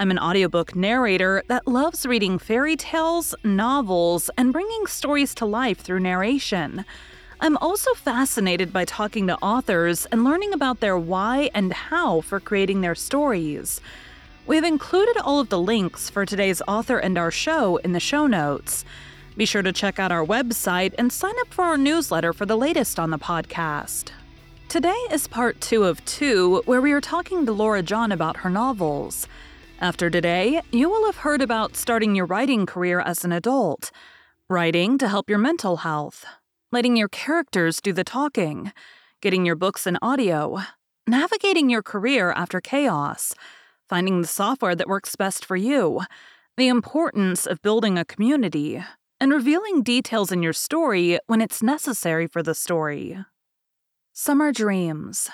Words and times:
I'm 0.00 0.10
an 0.10 0.18
audiobook 0.18 0.74
narrator 0.74 1.42
that 1.48 1.68
loves 1.68 2.06
reading 2.06 2.38
fairy 2.38 2.74
tales, 2.74 3.34
novels, 3.44 4.30
and 4.38 4.50
bringing 4.50 4.86
stories 4.86 5.34
to 5.34 5.44
life 5.44 5.80
through 5.80 6.00
narration. 6.00 6.86
I'm 7.38 7.58
also 7.58 7.92
fascinated 7.92 8.72
by 8.72 8.86
talking 8.86 9.26
to 9.26 9.36
authors 9.42 10.06
and 10.06 10.24
learning 10.24 10.54
about 10.54 10.80
their 10.80 10.96
why 10.96 11.50
and 11.52 11.74
how 11.74 12.22
for 12.22 12.40
creating 12.40 12.80
their 12.80 12.94
stories. 12.94 13.82
We've 14.46 14.64
included 14.64 15.18
all 15.18 15.38
of 15.38 15.50
the 15.50 15.60
links 15.60 16.08
for 16.08 16.24
today's 16.24 16.62
author 16.66 16.96
and 16.96 17.18
our 17.18 17.30
show 17.30 17.76
in 17.76 17.92
the 17.92 18.00
show 18.00 18.26
notes. 18.26 18.86
Be 19.36 19.44
sure 19.44 19.60
to 19.60 19.70
check 19.70 19.98
out 19.98 20.10
our 20.10 20.24
website 20.24 20.94
and 20.96 21.12
sign 21.12 21.34
up 21.42 21.52
for 21.52 21.66
our 21.66 21.76
newsletter 21.76 22.32
for 22.32 22.46
the 22.46 22.56
latest 22.56 22.98
on 22.98 23.10
the 23.10 23.18
podcast. 23.18 24.12
Today 24.70 24.96
is 25.12 25.26
part 25.26 25.60
two 25.60 25.84
of 25.84 26.02
two, 26.06 26.62
where 26.64 26.80
we 26.80 26.92
are 26.92 27.02
talking 27.02 27.44
to 27.44 27.52
Laura 27.52 27.82
John 27.82 28.10
about 28.10 28.38
her 28.38 28.48
novels. 28.48 29.28
After 29.82 30.10
today, 30.10 30.60
you 30.70 30.90
will 30.90 31.06
have 31.06 31.16
heard 31.16 31.40
about 31.40 31.74
starting 31.74 32.14
your 32.14 32.26
writing 32.26 32.66
career 32.66 33.00
as 33.00 33.24
an 33.24 33.32
adult, 33.32 33.90
writing 34.46 34.98
to 34.98 35.08
help 35.08 35.30
your 35.30 35.38
mental 35.38 35.78
health, 35.78 36.26
letting 36.70 36.96
your 36.96 37.08
characters 37.08 37.80
do 37.80 37.94
the 37.94 38.04
talking, 38.04 38.72
getting 39.22 39.46
your 39.46 39.56
books 39.56 39.86
in 39.86 39.96
audio, 40.02 40.58
navigating 41.06 41.70
your 41.70 41.82
career 41.82 42.30
after 42.32 42.60
chaos, 42.60 43.32
finding 43.88 44.20
the 44.20 44.28
software 44.28 44.74
that 44.74 44.86
works 44.86 45.16
best 45.16 45.46
for 45.46 45.56
you, 45.56 46.02
the 46.58 46.68
importance 46.68 47.46
of 47.46 47.62
building 47.62 47.96
a 47.96 48.04
community, 48.04 48.84
and 49.18 49.32
revealing 49.32 49.82
details 49.82 50.30
in 50.30 50.42
your 50.42 50.52
story 50.52 51.18
when 51.26 51.40
it's 51.40 51.62
necessary 51.62 52.26
for 52.26 52.42
the 52.42 52.54
story. 52.54 53.16
Summer 54.12 54.52
Dreams. 54.52 55.30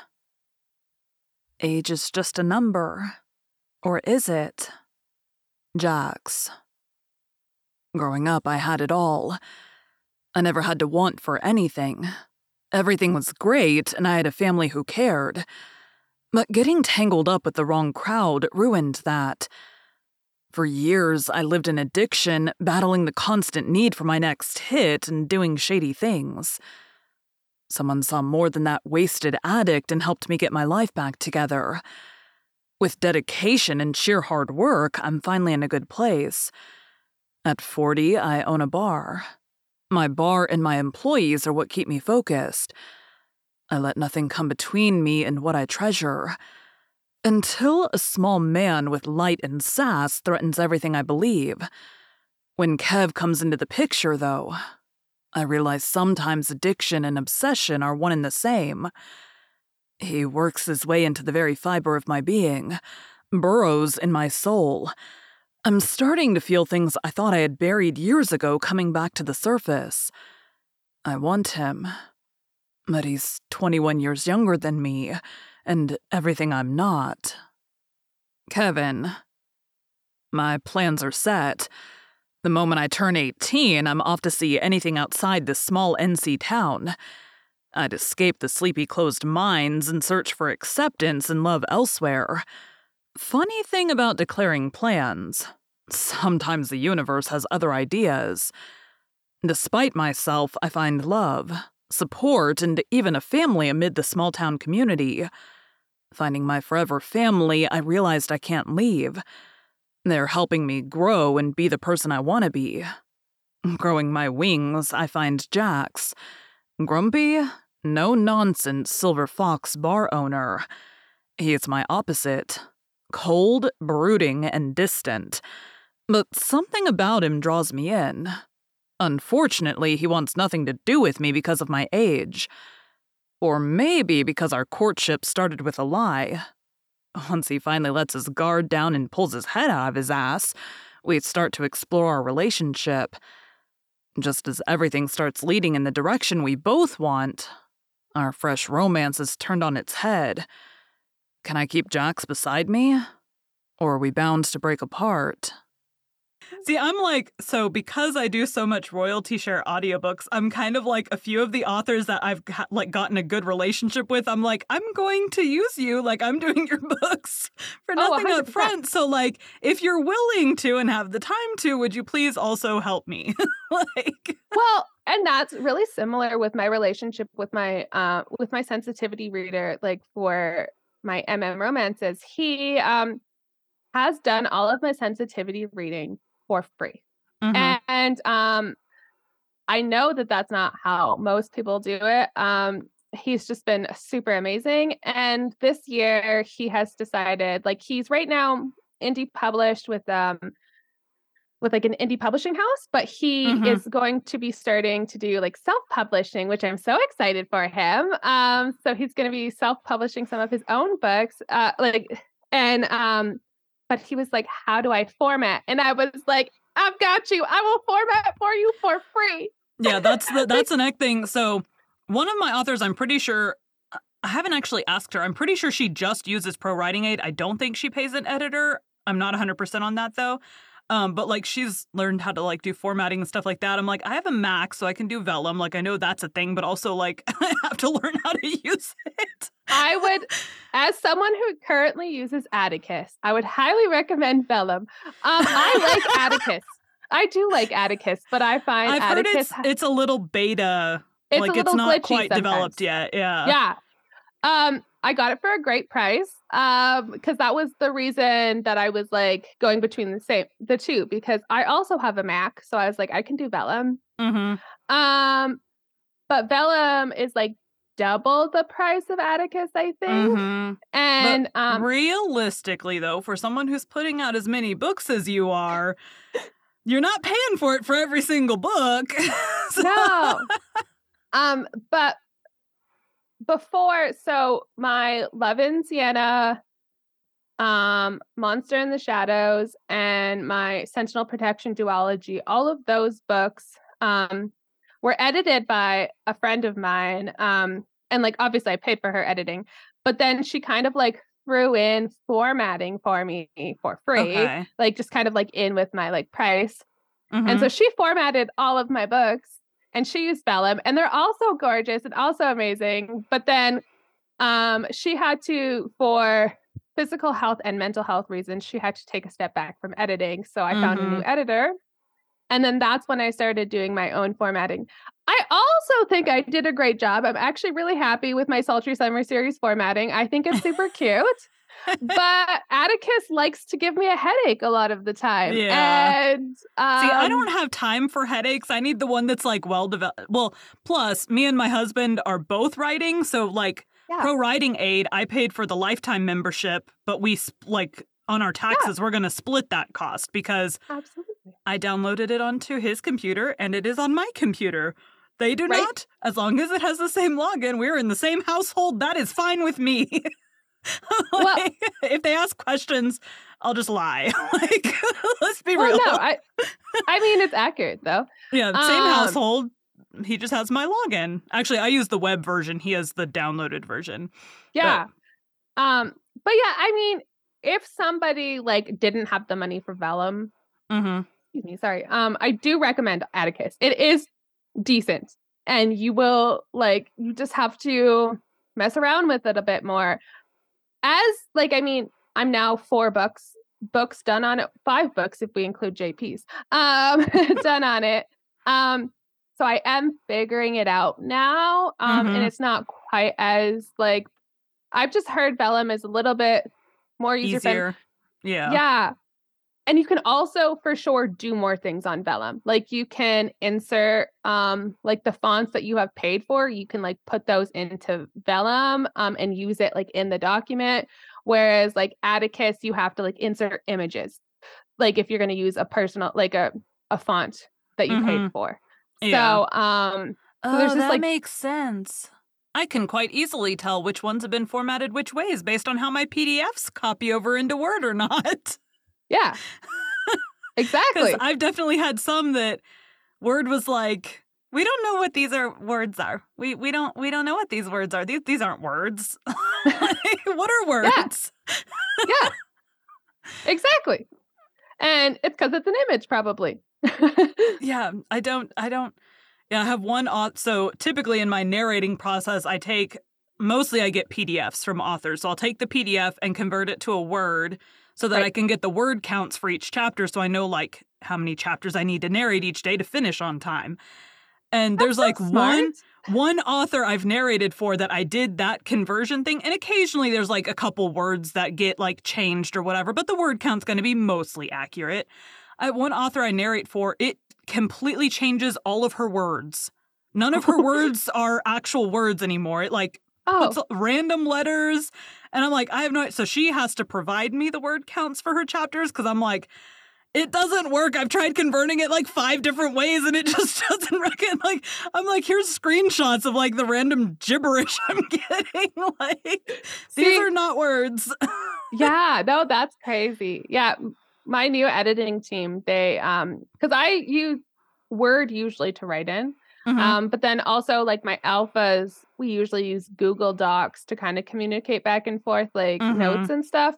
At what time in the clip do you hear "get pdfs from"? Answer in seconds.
464.11-465.01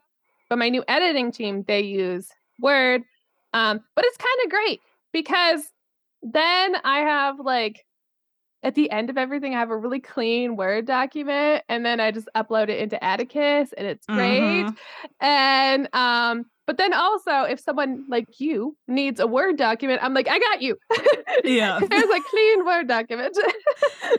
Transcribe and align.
But 0.49 0.59
my 0.59 0.69
new 0.69 0.85
editing 0.89 1.31
team, 1.33 1.65
they 1.65 1.81
use 1.83 2.31
Word. 2.61 3.03
Um, 3.53 3.81
but 3.95 4.05
it's 4.07 4.17
kind 4.17 4.45
of 4.45 4.51
great 4.51 4.81
because 5.13 5.73
then 6.23 6.77
I 6.85 7.01
have 7.01 7.39
like 7.41 7.85
at 8.63 8.75
the 8.75 8.91
end 8.91 9.11
of 9.11 9.17
everything, 9.19 9.55
I 9.55 9.59
have 9.61 9.71
a 9.71 9.77
really 9.77 10.01
clean 10.01 10.57
Word 10.57 10.87
document, 10.87 11.65
and 11.69 11.87
then 11.87 12.01
I 12.01 12.11
just 12.11 12.29
upload 12.37 12.69
it 12.69 12.81
into 12.81 13.03
Atticus, 13.03 13.73
and 13.75 13.87
it's 13.87 14.07
great. 14.07 14.71
Mhm. 14.71 14.77
And 15.21 15.89
um, 15.95 16.47
but 16.69 16.77
then 16.77 16.93
also 16.93 17.45
if 17.45 17.59
someone 17.59 18.05
like 18.09 18.39
you 18.39 18.77
needs 18.87 19.21
a 19.21 19.27
Word 19.27 19.57
document, 19.57 20.01
I'm 20.03 20.13
like, 20.13 20.29
I 20.29 20.39
got 20.39 20.63
you. 20.63 20.77
Yeah. 21.45 21.79
Here's 21.79 22.11
a 22.11 22.21
clean 22.31 22.67
Word 22.67 22.89
document. 22.89 23.37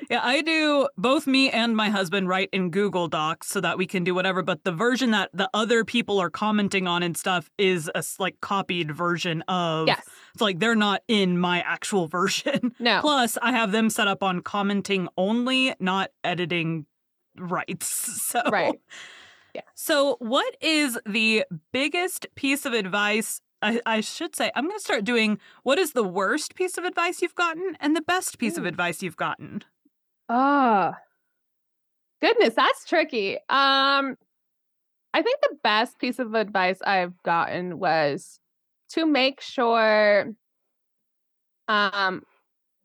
Yeah, 0.10 0.22
I 0.24 0.42
do 0.42 0.88
both 0.98 1.28
me 1.28 1.52
and 1.52 1.76
my 1.76 1.90
husband 1.90 2.28
write 2.28 2.50
in 2.52 2.72
Google 2.72 3.08
Docs 3.08 3.48
so 3.48 3.62
that 3.62 3.78
we 3.78 3.86
can 3.86 4.04
do 4.04 4.16
whatever, 4.16 4.42
but 4.42 4.64
the 4.64 4.72
version 4.72 5.12
that 5.12 5.30
the 5.34 5.50
other 5.54 5.84
people 5.86 6.20
are 6.20 6.32
commenting 6.32 6.88
on 6.88 7.04
and 7.04 7.16
stuff 7.16 7.50
is 7.60 7.92
a 7.94 8.04
like 8.18 8.40
copied 8.42 8.92
version 8.92 9.44
of 9.48 9.88
yes. 9.88 10.04
It's 10.34 10.42
like 10.42 10.60
they're 10.60 10.76
not 10.76 11.04
in 11.08 11.38
my 11.38 11.62
actual 11.62 12.08
version. 12.08 12.74
No. 12.80 13.02
Plus, 13.02 13.38
I 13.42 13.52
have 13.52 13.72
them 13.72 13.90
set 13.90 14.08
up 14.08 14.24
on 14.24 14.42
commenting 14.42 15.08
only, 15.18 15.76
not 15.80 16.10
editing 16.24 16.86
rights. 17.38 17.90
So 18.30 18.42
Right. 18.52 18.80
Yeah. 19.54 19.62
So, 19.76 20.18
what 20.20 20.56
is 20.62 21.00
the 21.06 21.46
biggest 21.72 22.28
piece 22.36 22.66
of 22.66 22.74
advice? 22.74 23.42
I, 23.62 23.82
I 23.86 24.02
should 24.02 24.36
say, 24.36 24.52
I'm 24.56 24.66
going 24.66 24.78
to 24.78 24.84
start 24.84 25.04
doing 25.04 25.40
what 25.64 25.78
is 25.80 25.92
the 25.92 26.04
worst 26.04 26.56
piece 26.56 26.78
of 26.78 26.86
advice 26.86 27.22
you've 27.22 27.36
gotten 27.36 27.76
and 27.80 27.96
the 27.96 28.02
best 28.02 28.38
piece 28.40 28.58
of 28.58 28.66
advice 28.66 29.04
you've 29.04 29.18
gotten. 29.18 29.64
Oh. 30.30 30.94
Goodness, 32.22 32.54
that's 32.54 32.86
tricky. 32.86 33.36
Um 33.50 34.18
I 35.12 35.24
think 35.24 35.40
the 35.42 35.58
best 35.64 35.98
piece 36.00 36.20
of 36.20 36.36
advice 36.36 36.80
I've 36.86 37.22
gotten 37.24 37.80
was 37.80 38.40
to 38.90 39.06
make 39.06 39.42
sure 39.42 40.34
um 41.68 42.24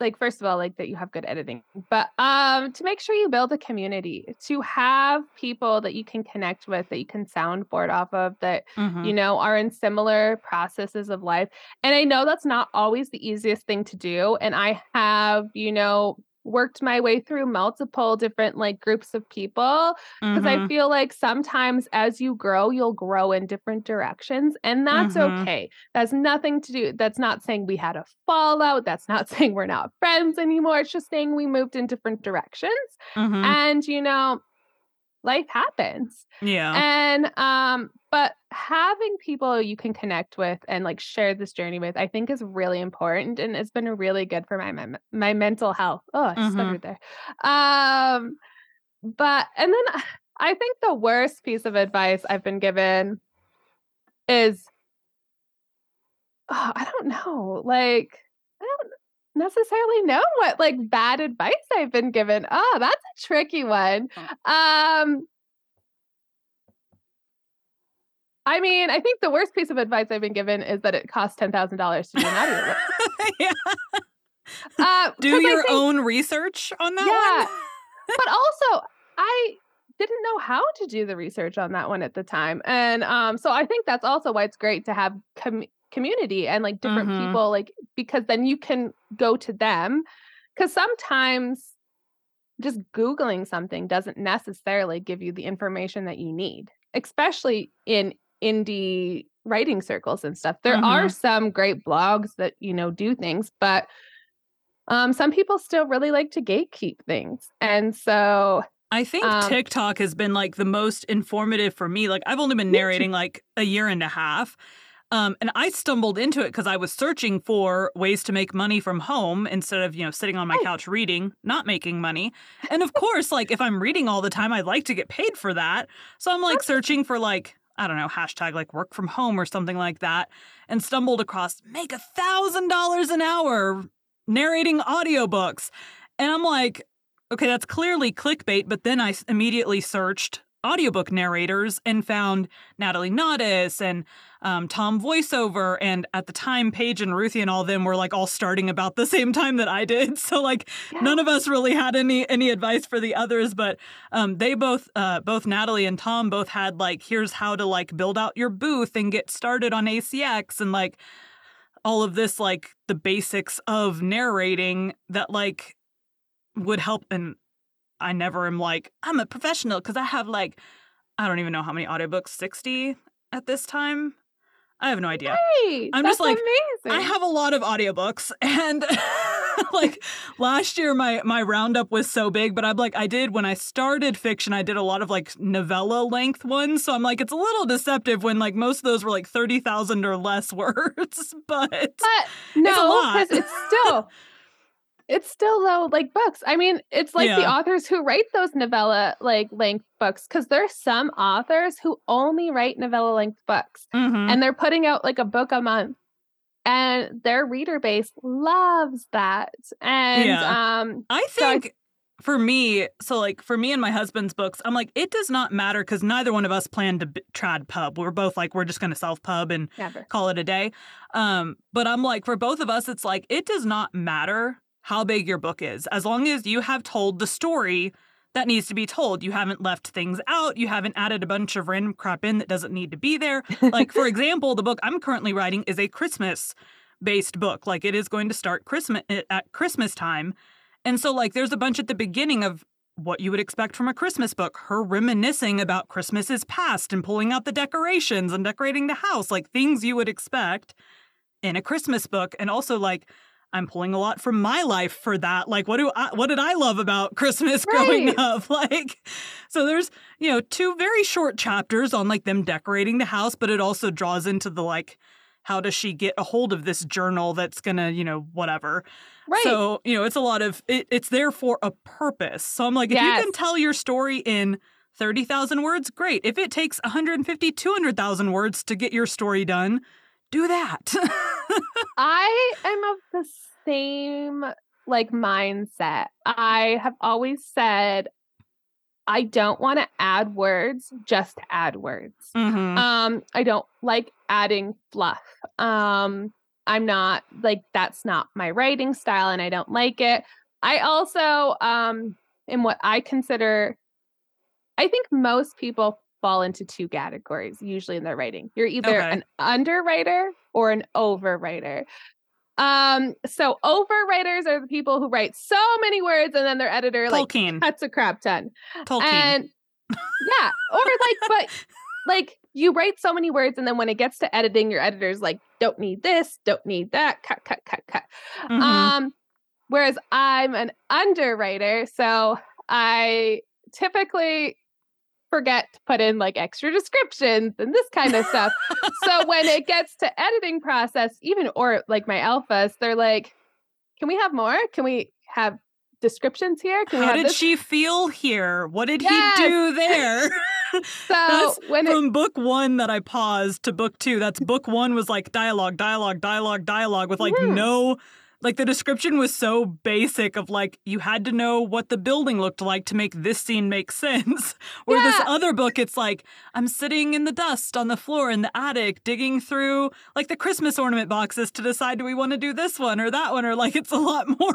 like 0.04 0.18
first 0.18 0.40
of 0.40 0.46
all 0.46 0.56
like 0.56 0.76
that 0.76 0.88
you 0.88 0.96
have 0.96 1.10
good 1.10 1.24
editing 1.26 1.62
but 1.90 2.08
um 2.18 2.72
to 2.72 2.84
make 2.84 3.00
sure 3.00 3.14
you 3.14 3.28
build 3.28 3.50
a 3.52 3.58
community 3.58 4.34
to 4.40 4.60
have 4.60 5.22
people 5.36 5.80
that 5.80 5.94
you 5.94 6.04
can 6.04 6.22
connect 6.22 6.68
with 6.68 6.88
that 6.90 6.98
you 6.98 7.06
can 7.06 7.24
soundboard 7.26 7.90
off 7.90 8.12
of 8.12 8.36
that 8.40 8.64
Mhm. 8.76 9.04
you 9.06 9.12
know, 9.12 9.38
are 9.38 9.56
in 9.56 9.70
similar 9.70 10.40
processes 10.42 11.08
of 11.10 11.22
life. 11.22 11.48
And 11.82 11.94
I 11.94 12.04
know 12.04 12.24
that's 12.24 12.46
not 12.46 12.68
always 12.74 13.10
the 13.10 13.26
easiest 13.26 13.66
thing 13.66 13.84
to 13.84 13.96
do. 13.96 14.36
And 14.36 14.54
I 14.54 14.82
have, 14.94 15.46
you 15.54 15.72
know, 15.72 16.16
worked 16.44 16.82
my 16.82 17.00
way 17.00 17.20
through 17.20 17.46
multiple 17.46 18.16
different 18.16 18.56
like 18.56 18.80
groups 18.80 19.14
of 19.14 19.28
people 19.30 19.94
because 20.20 20.46
I 20.46 20.58
Mhm. 20.58 20.68
feel 20.68 20.88
like 20.90 21.12
sometimes 21.12 21.88
as 21.92 22.20
you 22.20 22.34
grow, 22.36 22.70
you'll 22.70 22.92
grow 22.92 23.32
in 23.32 23.46
different 23.46 23.84
directions. 23.84 24.56
And 24.62 24.86
that's 24.86 25.16
Mhm. 25.16 25.40
okay. 25.40 25.70
That's 25.94 26.12
nothing 26.12 26.60
to 26.62 26.72
do. 26.72 26.92
That's 26.92 27.18
not 27.18 27.42
saying 27.42 27.66
we 27.66 27.76
had 27.76 27.96
a 27.96 28.04
fallout. 28.26 28.84
That's 28.84 29.08
not 29.08 29.28
saying 29.50 29.54
we're 29.54 29.66
not 29.66 29.90
friends 30.00 30.38
anymore. 30.38 30.80
It's 30.80 30.92
just 30.92 31.08
saying 31.10 31.34
we 31.34 31.46
moved 31.46 31.76
in 31.76 31.86
different 31.86 32.22
directions. 32.22 32.72
Mhm. 33.16 33.44
And, 33.44 33.84
you 33.86 34.02
know, 34.02 34.40
life 35.22 35.46
happens 35.48 36.26
yeah. 36.42 36.72
and 36.76 37.32
um 37.38 37.90
but 38.10 38.34
having 38.68 39.16
people 39.18 39.60
you 39.60 39.76
can 39.76 39.92
connect 39.92 40.38
with 40.38 40.58
and 40.68 40.84
like 40.84 40.98
share 41.00 41.34
this 41.34 41.52
journey 41.52 41.78
with 41.78 41.96
i 41.96 42.06
think 42.06 42.30
is 42.30 42.42
really 42.42 42.80
important 42.80 43.38
and 43.38 43.54
it's 43.56 43.70
been 43.70 43.88
really 43.96 44.24
good 44.24 44.46
for 44.46 44.56
my 44.56 44.72
my, 44.72 44.86
my 45.12 45.34
mental 45.34 45.72
health. 45.72 46.02
Oh 46.14 46.24
i 46.24 46.34
Mhm. 46.34 46.52
stuttered 46.52 46.82
there. 46.82 46.98
Um 47.42 48.36
but 49.02 49.46
and 49.56 49.72
then 49.72 50.02
i 50.40 50.54
think 50.54 50.78
the 50.80 50.94
worst 50.94 51.44
piece 51.44 51.64
of 51.66 51.74
advice 51.74 52.24
i've 52.30 52.42
been 52.42 52.58
given 52.58 53.20
is 54.28 54.64
oh, 56.48 56.72
i 56.74 56.84
don't 56.84 57.08
know 57.08 57.62
like 57.64 58.18
i 58.62 58.64
don't 58.64 58.92
necessarily 59.36 60.02
know 60.02 60.22
what 60.38 60.58
like 60.58 60.76
bad 60.88 61.20
advice 61.20 61.66
i've 61.76 61.92
been 61.92 62.12
given. 62.12 62.46
Oh 62.50 62.76
that's 62.78 62.94
a 62.94 63.26
tricky 63.26 63.64
one. 63.64 64.08
Um 64.44 65.26
I 68.46 68.60
mean, 68.60 68.90
I 68.90 69.00
think 69.00 69.20
the 69.20 69.30
worst 69.30 69.54
piece 69.54 69.70
of 69.70 69.78
advice 69.78 70.06
I've 70.10 70.20
been 70.20 70.32
given 70.34 70.62
is 70.62 70.80
that 70.82 70.94
it 70.94 71.08
costs 71.08 71.36
ten 71.36 71.50
thousand 71.52 71.78
dollars 71.78 72.10
to 72.10 72.20
do 72.20 72.26
an 72.26 72.34
audiobook. 72.34 72.76
yeah. 73.40 73.52
Uh, 74.78 75.10
Do 75.20 75.28
your 75.28 75.62
think- 75.62 75.70
own 75.70 76.00
research 76.00 76.72
on 76.78 76.94
that 76.94 77.06
Yeah. 77.06 77.44
one. 77.46 77.60
but 78.18 78.28
also 78.28 78.86
I 79.16 79.54
didn't 79.98 80.22
know 80.24 80.38
how 80.38 80.62
to 80.76 80.86
do 80.86 81.06
the 81.06 81.16
research 81.16 81.56
on 81.56 81.72
that 81.72 81.88
one 81.88 82.02
at 82.02 82.14
the 82.14 82.22
time, 82.24 82.60
and 82.64 83.02
um, 83.04 83.38
so 83.38 83.50
I 83.50 83.64
think 83.64 83.86
that's 83.86 84.04
also 84.04 84.32
why 84.32 84.42
it's 84.44 84.56
great 84.56 84.84
to 84.86 84.94
have 84.94 85.14
com- 85.36 85.64
community 85.92 86.48
and 86.48 86.62
like 86.64 86.80
different 86.80 87.08
Mhm. 87.08 87.26
people, 87.28 87.50
like 87.50 87.70
because 87.96 88.24
then 88.26 88.44
you 88.44 88.56
can 88.56 88.92
go 89.16 89.36
to 89.36 89.52
them. 89.52 90.02
Because 90.56 90.72
sometimes 90.72 91.72
just 92.60 92.78
googling 92.92 93.46
something 93.46 93.86
doesn't 93.88 94.16
necessarily 94.16 95.00
give 95.00 95.20
you 95.22 95.32
the 95.32 95.44
information 95.44 96.04
that 96.04 96.18
you 96.18 96.32
need, 96.32 96.70
especially 96.94 97.72
in 97.86 98.14
indie 98.44 99.26
writing 99.46 99.80
circles 99.80 100.24
and 100.24 100.36
stuff. 100.36 100.56
There 100.62 100.76
are 100.76 101.08
some 101.08 101.50
great 101.50 101.84
blogs 101.84 102.30
that 102.36 102.54
you 102.60 102.74
know 102.74 102.90
do 102.90 103.14
things, 103.14 103.50
but 103.60 103.86
um, 104.88 105.12
some 105.14 105.32
people 105.32 105.58
still 105.58 105.86
really 105.86 106.10
like 106.10 106.30
to 106.32 106.42
gatekeep 106.42 106.96
things, 107.06 107.48
and 107.60 107.96
so 107.96 108.62
I 108.92 109.04
think 109.04 109.24
Um, 109.24 109.48
TikTok 109.48 109.98
has 109.98 110.14
been 110.14 110.34
like 110.34 110.56
the 110.56 110.64
most 110.64 111.04
informative 111.04 111.74
for 111.74 111.88
me. 111.88 112.08
Like 112.08 112.22
I've 112.26 112.38
only 112.38 112.54
been 112.54 112.70
narrating 112.70 113.10
like 113.10 113.42
a 113.56 113.62
year 113.62 113.88
and 113.88 114.02
a 114.02 114.08
half. 114.08 114.56
Um, 115.10 115.36
and 115.40 115.50
I 115.54 115.68
stumbled 115.70 116.18
into 116.18 116.40
it 116.40 116.46
because 116.46 116.66
I 116.66 116.76
was 116.76 116.92
searching 116.92 117.40
for 117.40 117.92
ways 117.94 118.24
to 118.24 118.32
make 118.32 118.54
money 118.54 118.80
from 118.80 119.00
home 119.00 119.46
instead 119.46 119.80
of, 119.82 119.94
you 119.94 120.04
know, 120.04 120.10
sitting 120.10 120.36
on 120.36 120.48
my 120.48 120.58
couch 120.64 120.88
reading, 120.88 121.32
not 121.44 121.66
making 121.66 122.00
money. 122.00 122.32
And 122.70 122.82
of 122.82 122.92
course, 122.94 123.30
like 123.30 123.52
if 123.52 123.60
I'm 123.60 123.80
reading 123.80 124.08
all 124.08 124.22
the 124.22 124.30
time, 124.30 124.52
I'd 124.52 124.64
like 124.64 124.84
to 124.84 124.94
get 124.94 125.08
paid 125.08 125.36
for 125.36 125.54
that. 125.54 125.88
So 126.18 126.32
I'm 126.32 126.40
like 126.40 126.62
searching 126.62 127.04
for 127.04 127.18
like, 127.18 127.54
I 127.76 127.86
don't 127.86 127.96
know, 127.96 128.08
hashtag 128.08 128.54
like 128.54 128.72
work 128.72 128.94
from 128.94 129.08
home 129.08 129.38
or 129.38 129.46
something 129.46 129.76
like 129.76 130.00
that, 130.00 130.28
and 130.68 130.82
stumbled 130.82 131.20
across 131.20 131.60
make 131.68 131.92
a 131.92 131.98
thousand 131.98 132.68
dollars 132.68 133.10
an 133.10 133.22
hour 133.22 133.84
narrating 134.26 134.80
audiobooks. 134.80 135.70
And 136.18 136.30
I'm 136.30 136.42
like, 136.42 136.82
okay, 137.32 137.46
that's 137.46 137.66
clearly 137.66 138.12
clickbait. 138.12 138.68
But 138.68 138.84
then 138.84 139.00
I 139.00 139.14
immediately 139.28 139.80
searched 139.80 140.42
audiobook 140.64 141.12
narrators 141.12 141.80
and 141.84 142.06
found 142.06 142.48
Natalie 142.78 143.10
Naudus 143.10 143.80
and 143.80 144.04
um, 144.44 144.68
Tom 144.68 145.00
Voiceover. 145.00 145.78
And 145.80 146.06
at 146.14 146.26
the 146.26 146.32
time, 146.32 146.70
Paige 146.70 147.00
and 147.00 147.16
Ruthie 147.16 147.40
and 147.40 147.50
all 147.50 147.62
of 147.62 147.66
them 147.66 147.84
were 147.84 147.96
like 147.96 148.14
all 148.14 148.26
starting 148.26 148.70
about 148.70 148.94
the 148.94 149.06
same 149.14 149.32
time 149.32 149.56
that 149.56 149.68
I 149.68 149.84
did. 149.84 150.18
So 150.24 150.40
like 150.42 150.68
yeah. 150.92 151.00
none 151.00 151.18
of 151.18 151.28
us 151.28 151.46
really 151.46 151.74
had 151.74 151.94
any 151.94 152.28
any 152.28 152.50
advice 152.50 152.86
for 152.86 152.98
the 152.98 153.14
others, 153.14 153.54
but 153.54 153.78
um, 154.10 154.38
they 154.38 154.54
both 154.54 154.88
uh, 154.96 155.20
both 155.20 155.46
Natalie 155.46 155.86
and 155.86 155.98
Tom 155.98 156.30
both 156.30 156.48
had 156.48 156.78
like 156.78 157.02
here's 157.02 157.32
how 157.32 157.56
to 157.56 157.64
like 157.64 157.96
build 157.96 158.16
out 158.16 158.32
your 158.36 158.48
booth 158.48 158.96
and 158.96 159.12
get 159.12 159.30
started 159.30 159.72
on 159.72 159.86
ACX 159.86 160.60
and 160.60 160.72
like 160.72 160.98
all 161.84 162.02
of 162.02 162.14
this 162.14 162.40
like 162.40 162.70
the 162.88 162.94
basics 162.94 163.60
of 163.66 164.02
narrating 164.02 164.94
that 165.08 165.30
like 165.30 165.76
would 166.56 166.80
help 166.80 167.04
and 167.10 167.36
I 168.00 168.12
never 168.12 168.46
am 168.46 168.58
like 168.58 168.90
I'm 169.02 169.20
a 169.20 169.26
professional 169.26 169.80
because 169.80 169.96
I 169.96 170.04
have 170.04 170.28
like 170.28 170.58
I 171.18 171.28
don't 171.28 171.38
even 171.38 171.52
know 171.52 171.62
how 171.62 171.72
many 171.72 171.86
audiobooks 171.86 172.28
60 172.28 172.96
at 173.32 173.46
this 173.46 173.66
time. 173.66 174.14
I 174.80 174.90
have 174.90 175.00
no 175.00 175.08
idea. 175.08 175.36
Hey, 175.62 175.90
I'm 175.92 176.04
just 176.04 176.20
like, 176.20 176.36
amazing. 176.36 176.98
I 176.98 177.00
have 177.00 177.22
a 177.22 177.26
lot 177.26 177.54
of 177.54 177.62
audiobooks 177.62 178.32
and 178.42 178.84
like 179.72 180.02
last 180.38 180.76
year 180.76 180.94
my 180.94 181.22
my 181.24 181.42
roundup 181.42 181.90
was 181.90 182.10
so 182.10 182.30
big 182.30 182.54
but 182.54 182.64
I'm 182.64 182.76
like 182.76 182.94
I 182.96 183.06
did 183.06 183.32
when 183.32 183.44
I 183.44 183.54
started 183.54 184.16
fiction 184.16 184.52
I 184.52 184.62
did 184.62 184.76
a 184.76 184.82
lot 184.82 185.00
of 185.00 185.10
like 185.10 185.38
novella 185.38 186.02
length 186.04 186.44
ones 186.44 186.84
so 186.84 186.92
I'm 186.92 187.02
like 187.02 187.20
it's 187.20 187.32
a 187.32 187.36
little 187.36 187.64
deceptive 187.66 188.22
when 188.22 188.38
like 188.38 188.54
most 188.54 188.78
of 188.78 188.84
those 188.84 189.04
were 189.04 189.10
like 189.10 189.26
30,000 189.28 190.04
or 190.04 190.16
less 190.16 190.52
words 190.52 191.34
but 191.46 191.70
But 191.70 192.26
no, 192.56 193.26
it's 193.30 193.52
still 193.68 194.08
it's 195.08 195.30
still 195.30 195.60
though 195.64 195.88
like 195.92 196.14
books. 196.14 196.42
I 196.46 196.56
mean, 196.56 196.80
it's 196.90 197.14
like 197.14 197.28
the 197.28 197.46
authors 197.48 197.86
who 197.86 198.02
write 198.02 198.24
those 198.32 198.54
novella 198.54 199.16
like 199.20 199.48
length 199.52 199.84
books 200.00 200.26
because 200.26 200.46
there's 200.46 200.74
some 200.74 201.10
authors 201.10 201.78
who 201.78 202.00
only 202.08 202.50
write 202.50 202.78
novella 202.78 203.12
length 203.14 203.38
books 203.46 203.86
Mhm. 203.94 204.30
and 204.30 204.42
they're 204.42 204.52
putting 204.54 204.86
out 204.86 205.04
like 205.04 205.18
a 205.18 205.24
book 205.24 205.52
a 205.52 205.60
month 205.60 205.96
and 206.64 207.20
their 207.22 207.44
reader 207.44 207.78
base 207.80 208.10
loves 208.22 209.06
that. 209.12 209.54
And 209.80 210.24
Yeah. 210.28 210.80
um 210.80 211.04
I 211.10 211.26
So 211.28 211.46
I- 211.46 211.50
think 211.60 211.74
for 212.22 212.38
me, 212.38 212.88
so 213.02 213.18
like 213.18 213.42
for 213.42 213.58
me 213.58 213.72
and 213.72 213.82
my 213.82 213.90
husband's 213.90 214.32
books, 214.32 214.62
I'm 214.64 214.72
like, 214.72 214.90
it 214.94 215.10
does 215.10 215.28
not 215.28 215.52
matter 215.52 215.80
because 215.80 216.02
neither 216.02 216.32
one 216.32 216.46
of 216.46 216.52
us 216.52 216.66
planned 216.66 217.00
to 217.00 217.06
b- 217.06 217.20
trad 217.34 217.68
pub. 217.68 217.98
We're 217.98 218.12
both 218.12 218.36
like, 218.36 218.54
we're 218.54 218.64
just 218.64 218.80
going 218.80 218.92
to 218.92 218.96
self 218.96 219.20
pub 219.22 219.50
and 219.50 219.68
never. 219.76 220.06
call 220.08 220.28
it 220.30 220.38
a 220.38 220.44
day. 220.44 220.72
Um, 221.12 221.56
but 221.72 221.86
I'm 221.86 222.02
like, 222.02 222.24
for 222.24 222.36
both 222.36 222.60
of 222.60 222.70
us, 222.70 222.88
it's 222.88 223.04
like, 223.04 223.26
it 223.28 223.44
does 223.44 223.66
not 223.66 223.92
matter 223.94 224.62
how 224.84 225.02
big 225.02 225.26
your 225.26 225.38
book 225.38 225.62
is. 225.62 225.86
As 225.86 226.04
long 226.04 226.28
as 226.28 226.46
you 226.46 226.60
have 226.60 226.82
told 226.82 227.18
the 227.18 227.26
story 227.26 227.94
that 228.34 228.46
needs 228.46 228.66
to 228.66 228.74
be 228.74 228.84
told, 228.84 229.22
you 229.22 229.32
haven't 229.32 229.62
left 229.62 229.88
things 229.88 230.20
out, 230.26 230.58
you 230.58 230.68
haven't 230.68 230.92
added 230.94 231.22
a 231.22 231.26
bunch 231.26 231.56
of 231.56 231.68
random 231.68 231.94
crap 231.94 232.22
in 232.22 232.36
that 232.36 232.48
doesn't 232.48 232.72
need 232.72 232.90
to 232.90 232.98
be 232.98 233.16
there. 233.16 233.42
Like, 233.62 233.92
for 233.92 234.06
example, 234.06 234.54
the 234.54 234.62
book 234.62 234.78
I'm 234.82 235.00
currently 235.00 235.32
writing 235.32 235.64
is 235.66 235.78
a 235.78 235.88
Christmas 235.88 236.54
based 237.02 237.40
book. 237.40 237.66
Like, 237.66 237.82
it 237.82 237.94
is 237.94 238.08
going 238.08 238.28
to 238.28 238.34
start 238.34 238.66
Christmas 238.66 239.02
eh, 239.08 239.22
at 239.30 239.50
Christmas 239.52 239.94
time. 239.94 240.34
And 240.84 241.00
so, 241.00 241.14
like, 241.14 241.32
there's 241.32 241.52
a 241.52 241.56
bunch 241.56 241.78
at 241.78 241.86
the 241.86 241.94
beginning 241.94 242.44
of 242.44 242.62
what 242.96 243.20
you 243.20 243.30
would 243.30 243.40
expect 243.40 243.74
from 243.74 243.88
a 243.88 243.94
Christmas 243.94 244.34
book. 244.34 244.58
Her 244.66 244.82
reminiscing 244.82 245.62
about 245.62 245.88
Christmas's 245.88 246.44
past 246.44 246.92
and 246.92 247.02
pulling 247.02 247.32
out 247.32 247.46
the 247.46 247.52
decorations 247.52 248.34
and 248.34 248.44
decorating 248.44 248.86
the 248.86 248.94
house, 248.94 249.30
like 249.30 249.48
things 249.48 249.82
you 249.82 249.96
would 249.96 250.10
expect 250.10 250.74
in 251.42 251.56
a 251.56 251.62
Christmas 251.62 252.06
book. 252.06 252.34
And 252.38 252.50
also, 252.50 252.78
like, 252.78 253.08
I'm 253.54 253.68
pulling 253.68 253.94
a 253.94 253.98
lot 253.98 254.20
from 254.20 254.42
my 254.42 254.62
life 254.62 254.92
for 254.92 255.16
that. 255.16 255.48
Like, 255.48 255.68
what 255.68 255.76
do 255.76 255.90
I, 255.94 256.10
what 256.12 256.26
did 256.26 256.40
I 256.40 256.54
love 256.54 256.80
about 256.80 257.14
Christmas 257.16 257.64
growing 257.64 258.18
up? 258.18 258.44
Like, 258.50 259.06
so 259.48 259.64
there's, 259.66 259.90
you 260.18 260.30
know, 260.30 260.40
two 260.40 260.74
very 260.76 261.04
short 261.04 261.38
chapters 261.38 261.94
on 261.94 262.08
like 262.08 262.24
them 262.24 262.42
decorating 262.42 262.98
the 262.98 263.04
house, 263.04 263.34
but 263.34 263.50
it 263.50 263.60
also 263.60 263.90
draws 263.90 264.26
into 264.26 264.50
the 264.50 264.62
like, 264.62 264.98
how 265.44 265.60
does 265.60 265.74
she 265.74 265.92
get 265.92 266.14
a 266.18 266.22
hold 266.22 266.52
of 266.52 266.64
this 266.64 266.84
journal 266.84 267.34
that's 267.34 267.60
gonna, 267.60 267.90
you 267.90 268.04
know, 268.04 268.26
whatever. 268.32 268.84
Right. 269.28 269.42
So, 269.44 269.80
you 269.84 269.94
know, 269.94 270.04
it's 270.04 270.16
a 270.16 270.20
lot 270.20 270.42
of 270.42 270.62
it, 270.66 270.86
it's 270.90 271.08
there 271.08 271.30
for 271.30 271.58
a 271.62 271.70
purpose. 271.70 272.42
So 272.42 272.66
I'm 272.66 272.74
like, 272.74 272.90
if 272.90 272.96
you 272.96 273.22
can 273.22 273.32
tell 273.32 273.56
your 273.56 273.72
story 273.72 274.18
in 274.18 274.58
30,000 274.96 275.62
words, 275.62 275.90
great. 275.90 276.22
If 276.24 276.38
it 276.38 276.50
takes 276.50 276.80
150, 276.82 277.52
200,000 277.52 278.32
words 278.32 278.64
to 278.64 278.74
get 278.74 278.92
your 278.92 279.06
story 279.06 279.44
done, 279.44 279.80
do 280.34 280.48
that. 280.48 280.92
I 281.96 282.52
am 282.64 282.84
of 282.84 282.98
the 283.12 283.28
same 283.64 284.44
like 284.86 285.12
mindset. 285.12 286.06
I 286.26 286.80
have 286.82 286.94
always 287.00 287.44
said 287.44 288.08
I 289.06 289.22
don't 289.22 289.60
want 289.60 289.78
to 289.78 289.86
add 289.98 290.34
words, 290.34 290.92
just 291.04 291.38
add 291.50 291.76
words. 291.76 292.30
Mhm. 292.34 292.76
Um, 292.76 293.22
I 293.32 293.44
don't 293.44 293.66
like 293.82 294.12
adding 294.28 294.74
fluff. 294.92 295.22
Um, 295.58 296.32
I'm 296.66 296.84
not 296.86 297.22
like 297.42 297.62
that's 297.72 298.04
not 298.04 298.28
my 298.34 298.50
writing 298.50 298.92
style 298.94 299.28
and 299.28 299.40
I 299.40 299.50
don't 299.50 299.70
like 299.70 300.00
it. 300.00 300.24
I 300.62 300.78
also 300.78 301.54
um 301.60 302.16
in 302.48 302.64
what 302.64 302.78
I 302.82 303.00
consider 303.00 303.76
I 304.76 304.88
think 304.88 305.06
most 305.12 305.56
people 305.58 306.00
fall 306.24 306.40
into 306.40 306.64
two 306.64 306.88
categories 306.88 307.58
usually 307.60 307.98
in 307.98 308.02
their 308.02 308.16
writing. 308.16 308.50
You're 308.54 308.66
either 308.66 308.96
Okay. 308.96 309.10
an 309.10 309.24
underwriter 309.38 310.30
or 310.54 310.70
an 310.70 310.84
overwriter. 310.96 311.84
Um, 312.56 313.12
so 313.26 313.58
overwriters 313.62 314.46
are 314.46 314.58
the 314.58 314.66
people 314.66 315.00
who 315.00 315.08
write 315.10 315.36
so 315.36 315.58
many 315.82 316.00
words 316.00 316.34
and 316.34 316.46
then 316.46 316.56
their 316.56 316.70
editor 316.70 317.10
like 317.10 317.28
Tolkien. 317.28 317.60
cuts 317.60 317.82
a 317.82 317.90
crap 317.90 318.22
ton. 318.22 318.52
Tolkien. 318.86 319.02
And 319.02 319.48
yeah, 319.90 320.50
or 320.72 320.78
like, 320.78 321.16
but 321.28 321.48
like 322.06 322.38
you 322.54 322.72
write 322.72 322.98
so 323.00 323.12
many 323.12 323.30
words, 323.30 323.58
and 323.58 323.66
then 323.66 323.76
when 323.76 323.90
it 323.90 323.98
gets 323.98 324.18
to 324.20 324.34
editing, 324.34 324.70
your 324.70 324.80
editor's 324.80 325.20
like, 325.20 325.40
don't 325.60 325.78
need 325.78 326.02
this, 326.02 326.38
don't 326.46 326.64
need 326.64 326.92
that, 326.92 327.22
cut, 327.22 327.44
cut, 327.44 327.60
cut, 327.66 327.82
cut. 327.86 328.04
Mhm. 328.48 328.60
Um, 328.62 329.14
whereas 329.68 329.98
I'm 330.10 330.54
an 330.54 330.72
underwriter, 330.88 331.84
so 331.92 332.38
I 332.66 333.42
typically 333.74 334.56
forget 335.34 335.66
to 335.72 335.80
put 335.84 336.00
in 336.00 336.16
like 336.18 336.36
extra 336.36 336.70
descriptions 336.70 337.54
and 337.58 337.74
this 337.74 337.88
kind 337.92 338.14
of 338.14 338.24
stuff. 338.26 338.52
so 339.04 339.26
when 339.26 339.46
it 339.46 339.66
gets 339.66 339.96
to 339.96 340.20
editing 340.20 340.60
process, 340.60 341.16
even 341.22 341.50
or 341.56 341.82
like 341.88 342.06
my 342.06 342.16
alphas, 342.18 342.72
they're 342.80 342.94
like, 342.94 343.34
can 343.98 344.06
we 344.06 344.14
have 344.16 344.32
more? 344.32 344.56
Can 344.72 344.84
we 344.84 345.10
have 345.34 345.58
descriptions 346.00 346.60
here? 346.62 346.84
Can 346.84 347.00
we 347.00 347.04
How 347.06 347.12
have 347.12 347.16
did 347.20 347.26
this? 347.30 347.36
she 347.36 347.56
feel 347.56 348.06
here? 348.08 348.68
What 348.68 348.86
did 348.86 349.02
Yes. 349.02 349.38
he 349.38 349.44
do 349.44 349.74
there? 349.74 350.30
so 350.74 350.82
That's 351.08 351.58
when 351.68 351.86
it, 351.86 351.90
From 351.92 352.10
book 352.10 352.32
one 352.36 352.76
that 352.78 352.90
I 352.90 353.00
paused 353.00 353.62
to 353.64 353.72
book 353.72 353.98
two, 353.98 354.18
that's 354.18 354.38
book 354.40 354.66
one 354.68 354.94
was 354.94 355.08
like 355.08 355.30
dialogue, 355.32 355.76
dialogue, 355.76 356.20
dialogue, 356.20 356.64
dialogue 356.64 357.10
with 357.10 357.20
like 357.20 357.34
Mhm. 357.34 357.54
no, 357.54 357.96
like 358.44 358.56
the 358.56 358.66
description 358.66 359.16
was 359.16 359.34
so 359.34 359.64
basic 359.64 360.36
of 360.36 360.50
like 360.50 360.78
you 360.84 360.98
had 360.98 361.24
to 361.24 361.32
know 361.32 361.62
what 361.62 361.88
the 361.88 361.96
building 361.96 362.38
looked 362.38 362.60
like 362.60 362.84
to 362.84 362.94
make 362.94 363.14
this 363.14 363.40
scene 363.40 363.70
make 363.70 363.90
sense. 364.04 364.54
Where 364.84 365.02
this 365.02 365.20
other 365.26 365.54
book, 365.54 365.78
it's 365.78 365.96
like 365.96 366.24
I'm 366.54 366.68
sitting 366.68 367.14
in 367.14 367.24
the 367.24 367.32
dust 367.32 367.76
on 367.76 367.88
the 367.88 367.96
floor 367.96 368.30
in 368.30 368.42
the 368.42 368.54
attic, 368.54 369.02
digging 369.02 369.40
through 369.40 369.90
like 370.14 370.28
the 370.28 370.36
Christmas 370.36 370.78
ornament 370.78 371.08
boxes 371.08 371.50
to 371.52 371.62
decide 371.62 371.98
do 371.98 372.04
we 372.04 372.14
want 372.14 372.32
to 372.32 372.38
do 372.38 372.52
this 372.52 372.78
one 372.78 373.00
or 373.00 373.10
that 373.10 373.32
one 373.32 373.46
or 373.46 373.56
like 373.56 373.74
it's 373.74 373.90
a 373.90 373.96
lot 373.96 374.28
more. 374.38 374.54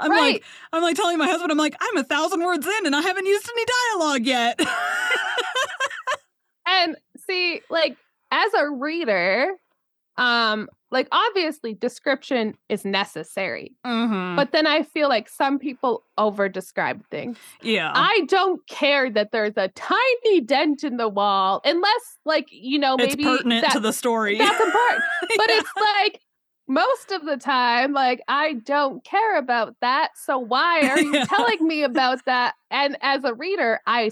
I'm 0.00 0.10
right. 0.10 0.32
like 0.32 0.44
I'm 0.72 0.82
like 0.82 0.96
telling 0.96 1.18
my 1.18 1.26
husband, 1.26 1.52
I'm 1.52 1.58
like 1.58 1.76
I'm 1.78 1.98
a 1.98 2.04
thousand 2.04 2.42
words 2.42 2.66
in 2.66 2.86
and 2.86 2.96
I 2.96 3.02
haven't 3.02 3.26
used 3.26 3.50
any 3.54 3.64
dialogue 3.98 4.24
yet. 4.24 4.60
and 6.66 6.96
see 7.26 7.60
like 7.68 7.98
as 8.30 8.54
a 8.54 8.70
reader 8.70 9.52
um 10.16 10.68
like 10.90 11.08
obviously 11.12 11.74
description 11.74 12.54
is 12.68 12.84
necessary 12.84 13.76
Mhm. 13.86 14.36
but 14.36 14.52
then 14.52 14.66
i 14.66 14.82
feel 14.82 15.08
like 15.08 15.28
some 15.28 15.58
people 15.58 16.04
over 16.18 16.48
describe 16.48 17.02
things 17.10 17.36
yeah. 17.62 17.92
i 17.94 18.24
don't 18.28 18.66
care 18.68 19.10
that 19.10 19.32
there's 19.32 19.56
a 19.56 19.68
tiny 19.68 20.40
dent 20.40 20.84
in 20.84 20.96
the 20.96 21.08
wall 21.08 21.60
unless 21.64 22.18
like 22.24 22.48
you 22.50 22.78
know 22.78 22.96
maybe 22.96 23.12
it's 23.12 23.22
pertinent 23.24 23.62
that- 23.62 23.72
to 23.72 23.80
the 23.80 23.92
story. 23.92 24.38
that's 24.38 24.60
important 24.60 25.02
but 25.36 25.48
Yeah. 25.48 25.58
it's 25.60 25.70
like 26.02 26.20
most 26.68 27.10
of 27.10 27.24
the 27.24 27.36
time 27.36 27.92
like 27.92 28.20
i 28.28 28.52
don't 28.52 29.02
care 29.04 29.36
about 29.38 29.74
that 29.80 30.10
so 30.14 30.38
why 30.38 30.88
are 30.88 31.00
you 31.02 31.12
Yeah. 31.14 31.24
telling 31.24 31.66
me 31.66 31.82
about 31.82 32.24
that 32.26 32.54
and 32.70 32.96
as 33.02 33.24
a 33.24 33.34
reader 33.34 33.80
i 33.88 34.10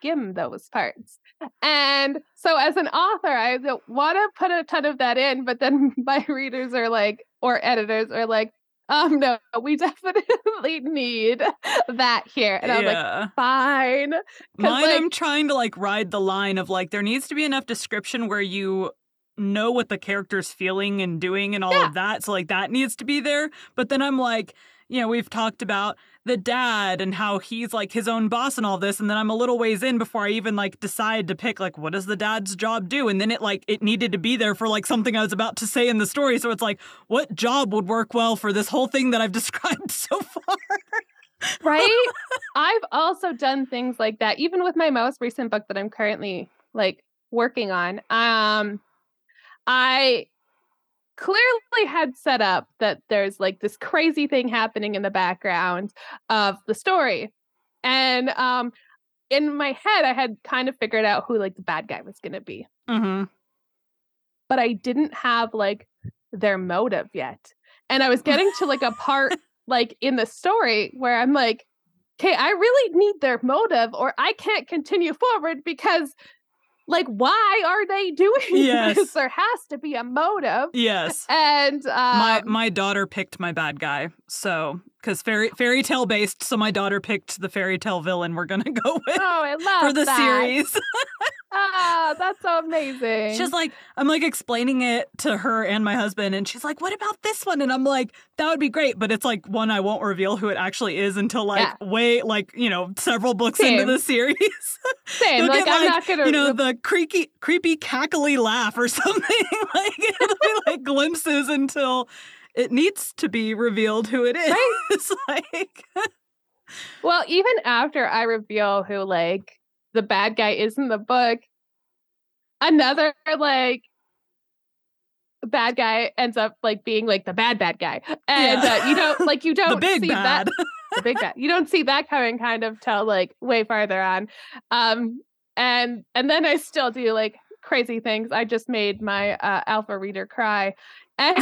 skim 0.00 0.32
those 0.34 0.68
parts 0.70 1.19
and 1.62 2.18
so 2.34 2.56
as 2.56 2.76
an 2.76 2.88
author 2.88 3.28
i 3.28 3.56
want 3.88 4.16
to 4.16 4.28
put 4.38 4.50
a 4.50 4.62
ton 4.64 4.84
of 4.84 4.98
that 4.98 5.16
in 5.18 5.44
but 5.44 5.60
then 5.60 5.92
my 5.96 6.24
readers 6.28 6.74
are 6.74 6.88
like 6.88 7.24
or 7.42 7.58
editors 7.64 8.10
are 8.10 8.26
like 8.26 8.52
um 8.88 9.18
no 9.18 9.38
we 9.62 9.76
definitely 9.76 10.80
need 10.80 11.42
that 11.88 12.24
here 12.34 12.58
and 12.62 12.70
i'm 12.72 12.84
like 12.84 13.34
fine. 13.36 14.12
Mine, 14.58 14.82
like- 14.82 14.96
I'm 14.96 15.10
trying 15.10 15.48
to 15.48 15.54
like 15.54 15.76
ride 15.76 16.10
the 16.10 16.20
line 16.20 16.58
of 16.58 16.68
like 16.70 16.90
there 16.90 17.02
needs 17.02 17.28
to 17.28 17.34
be 17.34 17.44
enough 17.44 17.66
description 17.66 18.28
where 18.28 18.40
you 18.40 18.90
know 19.38 19.70
what 19.70 19.88
the 19.88 19.96
character's 19.96 20.50
feeling 20.52 21.00
and 21.00 21.20
doing 21.20 21.54
and 21.54 21.64
all 21.64 21.72
Yeah. 21.72 21.86
of 21.88 21.94
that. 21.94 22.24
So 22.24 22.32
like 22.32 22.48
that 22.48 22.70
needs 22.70 22.94
to 22.96 23.04
be 23.06 23.20
there. 23.20 23.48
But 23.74 23.88
then 23.88 24.02
I'm 24.02 24.18
like, 24.18 24.54
you 24.90 25.00
know, 25.00 25.08
we've 25.08 25.30
talked 25.30 25.62
about 25.62 25.96
the 26.24 26.36
dad 26.36 27.00
and 27.00 27.14
how 27.14 27.38
he's 27.38 27.72
like 27.72 27.92
his 27.92 28.08
own 28.08 28.28
boss 28.28 28.56
and 28.56 28.66
all 28.66 28.76
this. 28.76 28.98
And 28.98 29.08
then 29.08 29.16
I'm 29.16 29.30
a 29.30 29.34
little 29.34 29.58
ways 29.58 29.82
in 29.82 29.98
before 29.98 30.26
I 30.26 30.30
even 30.30 30.56
like 30.56 30.80
decide 30.80 31.28
to 31.28 31.36
pick 31.36 31.60
like 31.60 31.78
what 31.78 31.92
does 31.92 32.06
the 32.06 32.16
dad's 32.16 32.56
job 32.56 32.88
do? 32.88 33.08
And 33.08 33.20
then 33.20 33.30
it 33.30 33.40
like 33.40 33.64
it 33.68 33.82
needed 33.82 34.12
to 34.12 34.18
be 34.18 34.36
there 34.36 34.54
for 34.54 34.68
like 34.68 34.86
something 34.86 35.16
I 35.16 35.22
was 35.22 35.32
about 35.32 35.56
to 35.56 35.66
say 35.66 35.88
in 35.88 35.98
the 35.98 36.06
story. 36.06 36.38
So 36.38 36.50
it's 36.50 36.60
like, 36.60 36.80
what 37.06 37.32
job 37.34 37.72
would 37.72 37.86
work 37.86 38.14
well 38.14 38.34
for 38.34 38.52
this 38.52 38.68
whole 38.68 38.88
thing 38.88 39.12
that 39.12 39.20
I've 39.20 39.32
described 39.40 39.90
so 39.92 40.20
far? 40.20 40.56
right 41.62 42.06
i've 42.54 42.82
also 42.92 43.32
done 43.32 43.64
things 43.64 43.98
like 43.98 44.18
that 44.18 44.38
even 44.38 44.62
with 44.62 44.76
my 44.76 44.90
most 44.90 45.22
recent 45.22 45.50
book 45.50 45.64
that 45.68 45.78
i'm 45.78 45.88
currently 45.88 46.50
like 46.74 47.02
working 47.30 47.70
on 47.70 47.98
um 48.10 48.78
i 49.66 50.26
clearly 51.20 51.86
had 51.86 52.16
set 52.16 52.40
up 52.40 52.66
that 52.80 53.02
there's 53.10 53.38
like 53.38 53.60
this 53.60 53.76
crazy 53.76 54.26
thing 54.26 54.48
happening 54.48 54.94
in 54.94 55.02
the 55.02 55.10
background 55.10 55.92
of 56.30 56.56
the 56.66 56.74
story. 56.74 57.32
And 57.84 58.30
um 58.30 58.72
in 59.28 59.54
my 59.54 59.68
head 59.68 60.04
i 60.04 60.12
had 60.12 60.36
kind 60.42 60.68
of 60.68 60.76
figured 60.78 61.04
out 61.04 61.24
who 61.28 61.38
like 61.38 61.54
the 61.54 61.62
bad 61.62 61.86
guy 61.86 62.00
was 62.00 62.18
going 62.20 62.32
to 62.32 62.40
be. 62.40 62.66
Mm-hmm. 62.88 63.24
but 64.48 64.58
i 64.58 64.72
didn't 64.72 65.14
have 65.14 65.54
like 65.54 65.86
their 66.32 66.58
motive 66.58 67.08
yet. 67.12 67.52
And 67.88 68.02
i 68.02 68.08
was 68.08 68.22
getting 68.22 68.50
to 68.58 68.66
like 68.66 68.82
a 68.82 68.92
part 68.92 69.34
like 69.66 69.96
in 70.00 70.16
the 70.16 70.26
story 70.26 70.90
where 70.94 71.20
i'm 71.20 71.32
like 71.32 71.64
okay 72.18 72.34
i 72.34 72.50
really 72.50 72.96
need 72.96 73.14
their 73.20 73.38
motive 73.42 73.94
or 73.94 74.14
i 74.18 74.32
can't 74.32 74.66
continue 74.66 75.14
forward 75.14 75.58
because 75.64 76.14
like 76.86 77.06
why 77.06 77.62
are 77.66 77.86
they 77.86 78.10
doing 78.10 78.40
Yes. 78.50 78.96
this 78.96 79.12
there 79.12 79.28
has 79.28 79.60
to 79.68 79.78
be 79.78 79.94
a 79.94 80.04
motive 80.04 80.70
Yes. 80.72 81.26
and 81.28 81.82
my 81.84 82.40
um, 82.44 82.50
my 82.50 82.68
daughter 82.68 83.06
picked 83.06 83.38
my 83.40 83.52
bad 83.52 83.78
guy. 83.80 84.08
So 84.28 84.80
because 85.00 85.22
fairy 85.22 85.48
fairy 85.56 85.82
tale 85.82 86.06
based, 86.06 86.42
so 86.42 86.56
my 86.56 86.70
daughter 86.70 87.00
picked 87.00 87.40
the 87.40 87.48
fairy 87.48 87.78
tale 87.78 88.00
villain 88.00 88.34
we're 88.34 88.44
gonna 88.46 88.64
go 88.70 88.94
with 88.94 89.18
oh 89.20 89.42
i 89.44 89.54
love 89.54 89.80
for 89.80 89.92
the 89.92 90.04
that. 90.04 90.16
series. 90.16 90.78
Ah, 91.52 92.14
that's 92.16 92.40
so 92.42 92.60
amazing. 92.60 93.36
She's 93.36 93.50
like, 93.52 93.72
I'm 93.96 94.06
like 94.06 94.22
explaining 94.22 94.82
it 94.82 95.08
to 95.18 95.36
her 95.36 95.64
and 95.64 95.84
my 95.84 95.96
husband, 95.96 96.32
and 96.32 96.46
she's 96.46 96.62
like, 96.62 96.80
"What 96.80 96.92
about 96.94 97.20
this 97.22 97.44
one?" 97.44 97.60
And 97.60 97.72
I'm 97.72 97.82
like, 97.82 98.14
"That 98.36 98.46
would 98.50 98.60
be 98.60 98.68
great," 98.68 99.00
but 99.00 99.10
it's 99.10 99.24
like 99.24 99.46
one 99.48 99.68
I 99.68 99.80
won't 99.80 100.00
reveal 100.02 100.36
who 100.36 100.48
it 100.48 100.56
actually 100.56 100.98
is 100.98 101.16
until 101.16 101.44
like 101.44 101.60
Yeah. 101.80 101.88
way 101.88 102.22
like 102.22 102.52
you 102.54 102.70
know 102.70 102.92
several 102.96 103.34
books 103.34 103.58
Same. 103.58 103.80
into 103.80 103.92
the 103.92 103.98
series. 103.98 104.36
Same. 105.06 105.48
Like 105.48 105.64
get, 105.64 105.74
I'm 105.76 105.84
not 105.88 106.06
gonna 106.06 106.26
you 106.26 106.30
know 106.30 106.52
the 106.52 106.78
creaky, 106.84 107.32
creepy, 107.40 107.76
cackly 107.76 108.38
laugh 108.40 108.78
or 108.78 108.86
something. 108.86 109.22
like 109.74 109.98
it'll 109.98 110.36
be 110.40 110.54
like 110.68 110.82
glimpses 110.84 111.48
until 111.48 112.08
it 112.54 112.72
needs 112.72 113.12
to 113.18 113.28
be 113.28 113.54
revealed 113.54 114.08
who 114.08 114.24
it 114.24 114.36
is. 114.36 114.50
Right. 114.50 115.08
like 115.54 115.84
Well, 117.02 117.24
even 117.28 117.52
after 117.64 118.06
I 118.06 118.22
reveal 118.24 118.82
who 118.82 118.98
like 118.98 119.58
the 119.94 120.02
bad 120.02 120.36
guy 120.36 120.50
is 120.50 120.78
in 120.78 120.88
the 120.88 120.98
book, 120.98 121.40
another 122.60 123.14
like 123.38 123.82
bad 125.46 125.76
guy 125.76 126.12
ends 126.18 126.36
up 126.36 126.56
like 126.62 126.84
being 126.84 127.06
like 127.06 127.24
the 127.24 127.32
bad 127.32 127.58
bad 127.58 127.78
guy, 127.78 128.00
and 128.28 128.62
Yeah. 128.62 128.80
uh, 128.84 128.88
you 128.90 128.96
don't 128.96 129.20
like 129.26 129.44
you 129.44 129.54
don't 129.54 129.82
see 129.82 130.08
bad. 130.08 130.46
that 130.48 130.66
the 130.96 131.02
big 131.02 131.18
bad. 131.18 131.34
You 131.36 131.48
don't 131.48 131.68
see 131.68 131.82
that 131.84 132.08
coming 132.08 132.38
kind 132.38 132.64
of 132.64 132.80
till 132.80 133.04
like 133.04 133.34
way 133.40 133.64
farther 133.64 134.00
on, 134.00 134.28
um, 134.70 135.20
and 135.56 136.04
and 136.14 136.28
then 136.28 136.44
I 136.44 136.56
still 136.56 136.90
do 136.90 137.12
like 137.12 137.36
crazy 137.62 138.00
things. 138.00 138.32
I 138.32 138.44
just 138.44 138.68
made 138.68 139.00
my 139.02 139.34
uh, 139.36 139.62
alpha 139.66 139.96
reader 139.98 140.26
cry, 140.26 140.74
and 141.18 141.36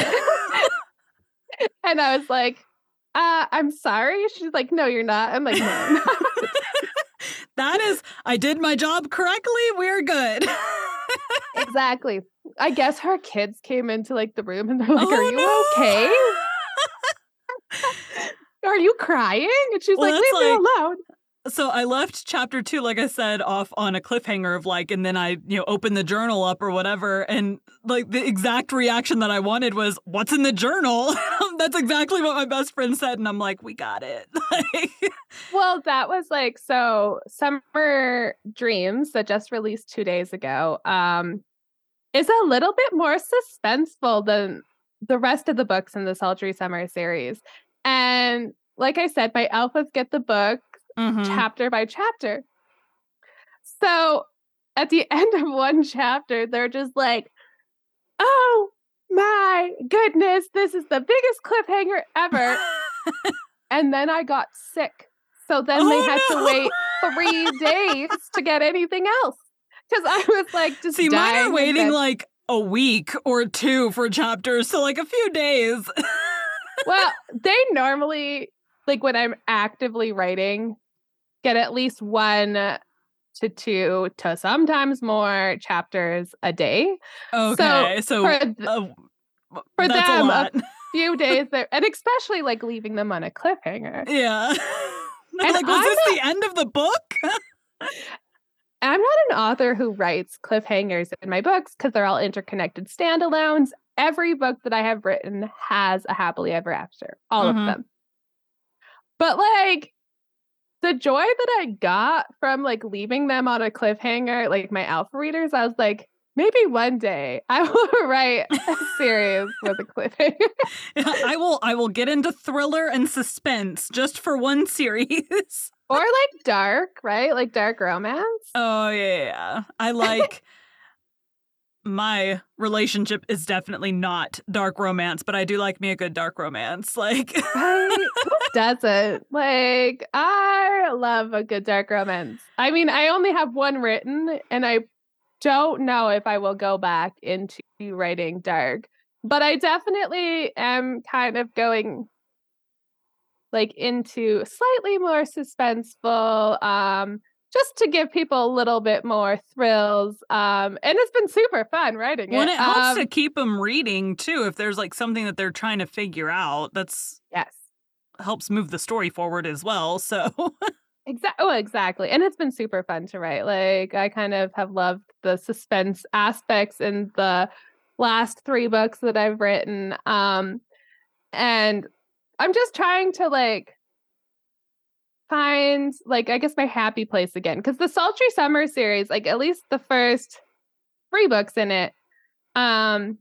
and 1.85 2.01
I 2.01 2.17
was 2.17 2.29
like. 2.31 2.59
Uh, 3.15 3.47
I'm 3.51 3.73
sorry. 3.73 4.23
She's 4.37 4.53
like, 4.53 4.71
no, 4.71 4.85
you're 4.87 5.03
not. 5.03 5.35
I'm 5.35 5.43
like, 5.43 5.59
no, 5.59 5.67
I'm 5.67 5.95
not. 5.95 6.07
that 7.57 7.81
is, 7.81 8.01
I 8.25 8.37
did 8.37 8.61
my 8.61 8.77
job 8.77 9.11
correctly. 9.11 9.63
We're 9.77 10.03
good. 10.03 10.47
exactly. 11.57 12.21
I 12.61 12.71
guess 12.71 13.01
her 13.01 13.19
kids 13.19 13.59
came 13.61 13.91
into 13.91 14.15
like 14.15 14.37
the 14.37 14.45
room 14.45 14.69
and 14.69 14.81
they're 14.81 14.95
like, 14.95 15.09
Oh, 15.09 15.13
"Are 15.15 15.23
you 15.23 15.37
no. 15.37 15.65
okay? 15.77 16.15
Are 18.65 18.79
you 18.79 18.95
crying?" 19.01 19.51
And 19.73 19.83
she's 19.83 19.99
Well, 19.99 20.13
like, 20.13 20.23
"Leave 20.23 20.43
me 20.43 20.51
alone." 20.51 20.97
So 21.49 21.71
I 21.71 21.85
left 21.85 22.27
chapter 22.27 22.63
two, 22.63 22.81
like 22.81 22.99
I 22.99 23.07
said, 23.07 23.41
off 23.41 23.73
on 23.77 23.95
a 23.95 24.01
cliffhanger 24.01 24.57
of 24.57 24.67
like, 24.67 24.91
and 24.91 25.05
then 25.05 25.17
I, 25.17 25.31
you 25.47 25.59
know, 25.59 25.65
opened 25.67 25.97
the 25.97 26.05
journal 26.05 26.45
up 26.45 26.61
or 26.61 26.71
whatever, 26.71 27.23
and 27.23 27.59
like 27.85 28.11
the 28.11 28.27
exact 28.27 28.73
reaction 28.73 29.21
that 29.21 29.31
I 29.31 29.41
wanted 29.41 29.75
was, 29.75 29.99
"What's 30.05 30.33
in 30.33 30.43
the 30.43 30.53
journal?" 30.53 31.15
That's 31.59 31.77
exactly 31.77 32.23
what 32.23 32.35
my 32.35 32.45
best 32.45 32.75
friend 32.75 32.97
said, 32.97 33.19
and 33.19 33.27
I'm 33.27 33.39
like, 33.39 33.63
"We 33.63 33.75
got 33.75 34.03
it." 34.03 34.29
Well, 35.53 35.83
that 35.85 36.09
was 36.09 36.27
like 36.31 36.59
so. 36.59 37.21
Summer 37.29 38.35
Dreams 38.53 39.13
that 39.13 39.27
just 39.27 39.53
released 39.53 39.91
two 39.91 40.03
days 40.03 40.33
ago 40.33 40.79
um, 40.85 41.45
is 42.15 42.29
a 42.29 42.47
little 42.47 42.73
bit 42.73 42.93
more 42.93 43.17
suspenseful 43.17 44.25
than 44.25 44.63
the 45.07 45.19
rest 45.19 45.49
of 45.49 45.57
the 45.57 45.65
books 45.65 45.95
in 45.95 46.07
the 46.07 46.15
Sultry 46.15 46.53
Summer 46.53 46.87
series, 46.89 47.41
and 47.85 48.53
like 48.79 48.97
I 48.97 49.09
said, 49.09 49.33
my 49.35 49.49
alphas 49.53 49.93
get 49.93 50.11
the 50.11 50.21
book 50.21 50.61
mhm. 50.99 51.25
chapter 51.27 51.71
by 51.71 51.85
chapter. 51.85 52.45
So 53.83 54.25
at 54.77 54.91
the 54.91 55.07
end 55.11 55.35
of 55.35 55.43
one 55.53 55.83
chapter, 55.83 56.47
they're 56.47 56.69
just 56.69 56.93
like, 56.97 57.31
oh 58.19 58.69
my 59.11 59.71
goodness, 59.89 60.47
this 60.55 60.75
is 60.75 60.85
the 60.89 61.01
biggest 61.01 61.41
cliffhanger 61.45 62.01
ever. 62.17 62.57
and 63.71 63.93
then 63.93 64.11
I 64.11 64.23
got 64.23 64.49
sick. 64.75 65.09
So 65.47 65.63
then 65.63 65.89
they 65.89 65.97
Oh, 65.97 66.03
had 66.03 66.21
no. 66.31 66.39
to 66.39 66.45
wait 66.45 66.71
three 67.15 67.59
days 67.59 68.11
to 68.35 68.43
get 68.43 68.61
anything 68.63 69.07
else. 69.25 69.37
Because 69.89 70.05
I 70.07 70.25
was 70.29 70.53
like, 70.53 70.83
just 70.83 70.97
See, 70.97 71.09
mine 71.09 71.35
are 71.37 71.51
waiting 71.53 71.91
like 71.91 72.27
a 72.49 72.59
week 72.59 73.13
or 73.25 73.47
two 73.47 73.91
for 73.93 74.11
chapters, 74.11 74.69
so 74.69 74.83
like 74.83 74.99
a 74.99 75.05
few 75.07 75.31
days. 75.31 75.89
well, 76.87 77.13
they 77.33 77.57
normally, 77.73 78.51
like 78.87 79.03
when 79.03 79.17
I'm 79.17 79.35
actively 79.47 80.13
writing, 80.13 80.77
get 81.45 81.57
at 81.57 81.73
least 81.73 82.03
one 82.03 82.55
to 82.55 83.49
two 83.49 84.09
to 84.19 84.37
sometimes 84.37 85.01
more 85.03 85.57
chapters 85.61 86.35
a 86.43 86.53
day. 86.53 86.97
okay, 87.33 88.01
so, 88.01 88.23
for 88.23 88.39
th- 88.39 88.57
uh, 88.67 88.87
for 89.77 89.89
them, 89.89 90.31
a 90.31 90.51
a 90.55 90.61
few 90.93 91.17
days 91.17 91.47
there, 91.53 91.69
and 91.73 91.85
especially 91.85 92.43
like 92.43 92.63
leaving 92.63 92.95
them 92.97 93.13
on 93.13 93.23
a 93.23 93.31
cliffhanger. 93.31 94.09
yeah. 94.09 94.53
And 95.41 95.53
like, 95.53 95.67
was 95.67 95.77
I'm 95.77 95.85
this 95.85 96.15
the 96.17 96.27
end 96.27 96.43
of 96.45 96.55
the 96.57 96.67
book? 96.67 97.15
I'm 98.83 99.01
not 99.01 99.19
an 99.31 99.37
author 99.37 99.75
who 99.77 99.91
writes 99.93 100.37
cliffhangers 100.43 101.13
in 101.23 101.31
my 101.31 101.43
books 101.43 101.75
because 101.77 101.93
they're 101.93 102.07
all 102.07 102.19
interconnected 102.19 102.89
standalones. 102.89 103.69
Every 103.97 104.35
book 104.35 104.57
that 104.65 104.73
I 104.73 104.83
have 104.83 105.05
written 105.05 105.49
has 105.69 106.05
a 106.09 106.15
happily 106.15 106.51
ever 106.53 106.73
after, 106.73 107.19
all 107.31 107.45
Mhm. 107.45 107.51
of 107.51 107.57
them. 107.67 107.85
But 109.21 109.39
like 109.39 109.93
the 110.83 110.95
joy 110.95 111.23
that 111.23 111.57
I 111.61 111.67
got 111.81 112.27
from 112.41 112.63
like 112.63 112.85
leaving 112.85 113.27
them 113.27 113.49
on 113.49 113.63
a 113.63 113.71
cliffhanger, 113.71 114.49
like 114.49 114.71
my 114.71 114.85
alpha 114.85 115.17
readers, 115.17 115.53
I 115.53 115.67
was 115.67 115.75
like, 115.79 116.09
maybe 116.37 116.67
one 116.67 116.99
day 116.99 117.43
I 117.49 117.63
will 118.01 118.09
write 118.09 118.47
a 118.51 118.77
series 118.97 119.51
with 119.63 119.79
a 119.81 119.85
cliffhanger. 119.85 120.37
I 121.25 121.37
will 121.37 121.59
I 121.63 121.75
will 121.75 121.89
get 121.89 122.09
into 122.09 122.33
thriller 122.33 122.87
and 122.87 123.09
suspense 123.09 123.89
just 123.93 124.19
for 124.19 124.39
one 124.39 124.67
series. 124.67 125.09
or 125.91 125.99
like 125.99 126.45
dark, 126.45 127.01
right? 127.03 127.35
Like 127.35 127.53
dark 127.53 127.81
romance. 127.81 128.25
Oh 128.55 128.89
yeah, 128.91 129.25
yeah. 129.25 129.63
I 129.79 129.91
like 129.91 130.43
my 131.89 132.41
relationship 132.57 133.25
is 133.29 133.47
definitely 133.47 133.93
not 133.93 134.41
dark 134.51 134.79
romance, 134.79 135.23
but 135.23 135.35
I 135.35 135.45
do 135.45 135.59
like 135.59 135.81
me 135.81 135.91
a 135.91 135.97
good 135.97 136.15
dark 136.15 136.39
romance. 136.39 136.97
Like 136.97 137.37
Right? 137.55 138.07
Doesn't? 138.55 139.27
Like, 139.31 140.09
I 140.15 140.91
love 140.93 141.33
a 141.33 141.45
good 141.45 141.65
dark 141.65 141.91
romance. 141.91 142.41
I 142.57 142.71
mean, 142.71 142.89
I 142.89 143.09
only 143.09 143.33
have 143.33 143.55
one 143.55 143.81
written, 143.83 144.39
and 144.51 144.65
I 144.65 144.81
don't 145.41 145.83
know 145.83 146.09
if 146.09 146.27
I 146.27 146.39
will 146.39 146.55
go 146.55 146.79
back 146.79 147.15
into 147.23 147.61
writing 147.81 148.41
dark, 148.41 148.89
but 149.25 149.43
I 149.43 149.57
definitely 149.57 150.57
am 150.57 151.03
kind 151.03 151.37
of 151.37 151.55
going 151.55 152.09
like 153.53 153.73
into 153.77 154.45
slightly 154.45 154.99
more 154.99 155.23
suspenseful 155.23 156.63
um 156.63 157.21
just 157.53 157.77
to 157.79 157.89
give 157.89 158.13
people 158.13 158.45
a 158.45 158.53
little 158.53 158.81
bit 158.81 159.05
more 159.05 159.39
thrills 159.55 160.17
um 160.31 160.79
and 160.83 160.97
it's 160.99 161.11
been 161.13 161.29
super 161.29 161.65
fun 161.71 161.97
writing 161.97 162.33
it, 162.33 162.49
it 162.49 162.57
helps 162.57 162.79
Um, 162.79 162.97
to 162.97 163.07
keep 163.07 163.35
them 163.35 163.61
reading 163.61 164.17
too, 164.17 164.45
if 164.47 164.57
there's 164.57 164.79
like 164.79 164.95
something 164.95 165.25
that 165.25 165.37
they're 165.37 165.51
trying 165.51 165.79
to 165.79 165.87
figure 165.87 166.31
out, 166.31 166.75
that's 166.75 167.21
yes 167.33 167.53
helps 168.21 168.51
move 168.51 168.71
the 168.71 168.79
story 168.79 169.11
forward 169.11 169.47
as 169.47 169.63
well. 169.63 169.99
So 169.99 170.33
Exactly. 171.07 171.47
Oh, 171.47 171.51
exactly. 171.57 172.11
And 172.11 172.23
it's 172.23 172.37
been 172.37 172.53
super 172.53 172.83
fun 172.83 173.07
to 173.09 173.19
write. 173.19 173.47
Like 173.47 173.95
I 173.95 174.11
kind 174.11 174.35
of 174.35 174.51
have 174.55 174.71
loved 174.73 175.05
the 175.23 175.37
suspense 175.39 176.05
aspects 176.13 176.81
in 176.83 177.11
the 177.17 177.49
last 177.99 178.43
three 178.45 178.67
books 178.67 178.99
that 178.99 179.17
I've 179.17 179.41
written. 179.41 179.97
Um 180.05 180.61
and 181.33 181.87
I'm 182.39 182.53
just 182.55 182.75
trying 182.75 183.13
to 183.15 183.29
like 183.29 183.75
find 185.29 185.93
like 186.07 186.31
I 186.31 186.39
guess 186.39 186.55
my 186.57 186.67
happy 186.67 187.05
place 187.05 187.37
again 187.37 187.63
cuz 187.63 187.77
the 187.77 187.89
Sultry 187.89 188.31
Summer 188.31 188.67
series, 188.67 189.11
like 189.11 189.27
at 189.27 189.39
least 189.39 189.65
the 189.71 189.79
first 189.79 190.41
three 191.11 191.27
books 191.27 191.55
in 191.57 191.71
it 191.71 191.93
um 192.55 193.19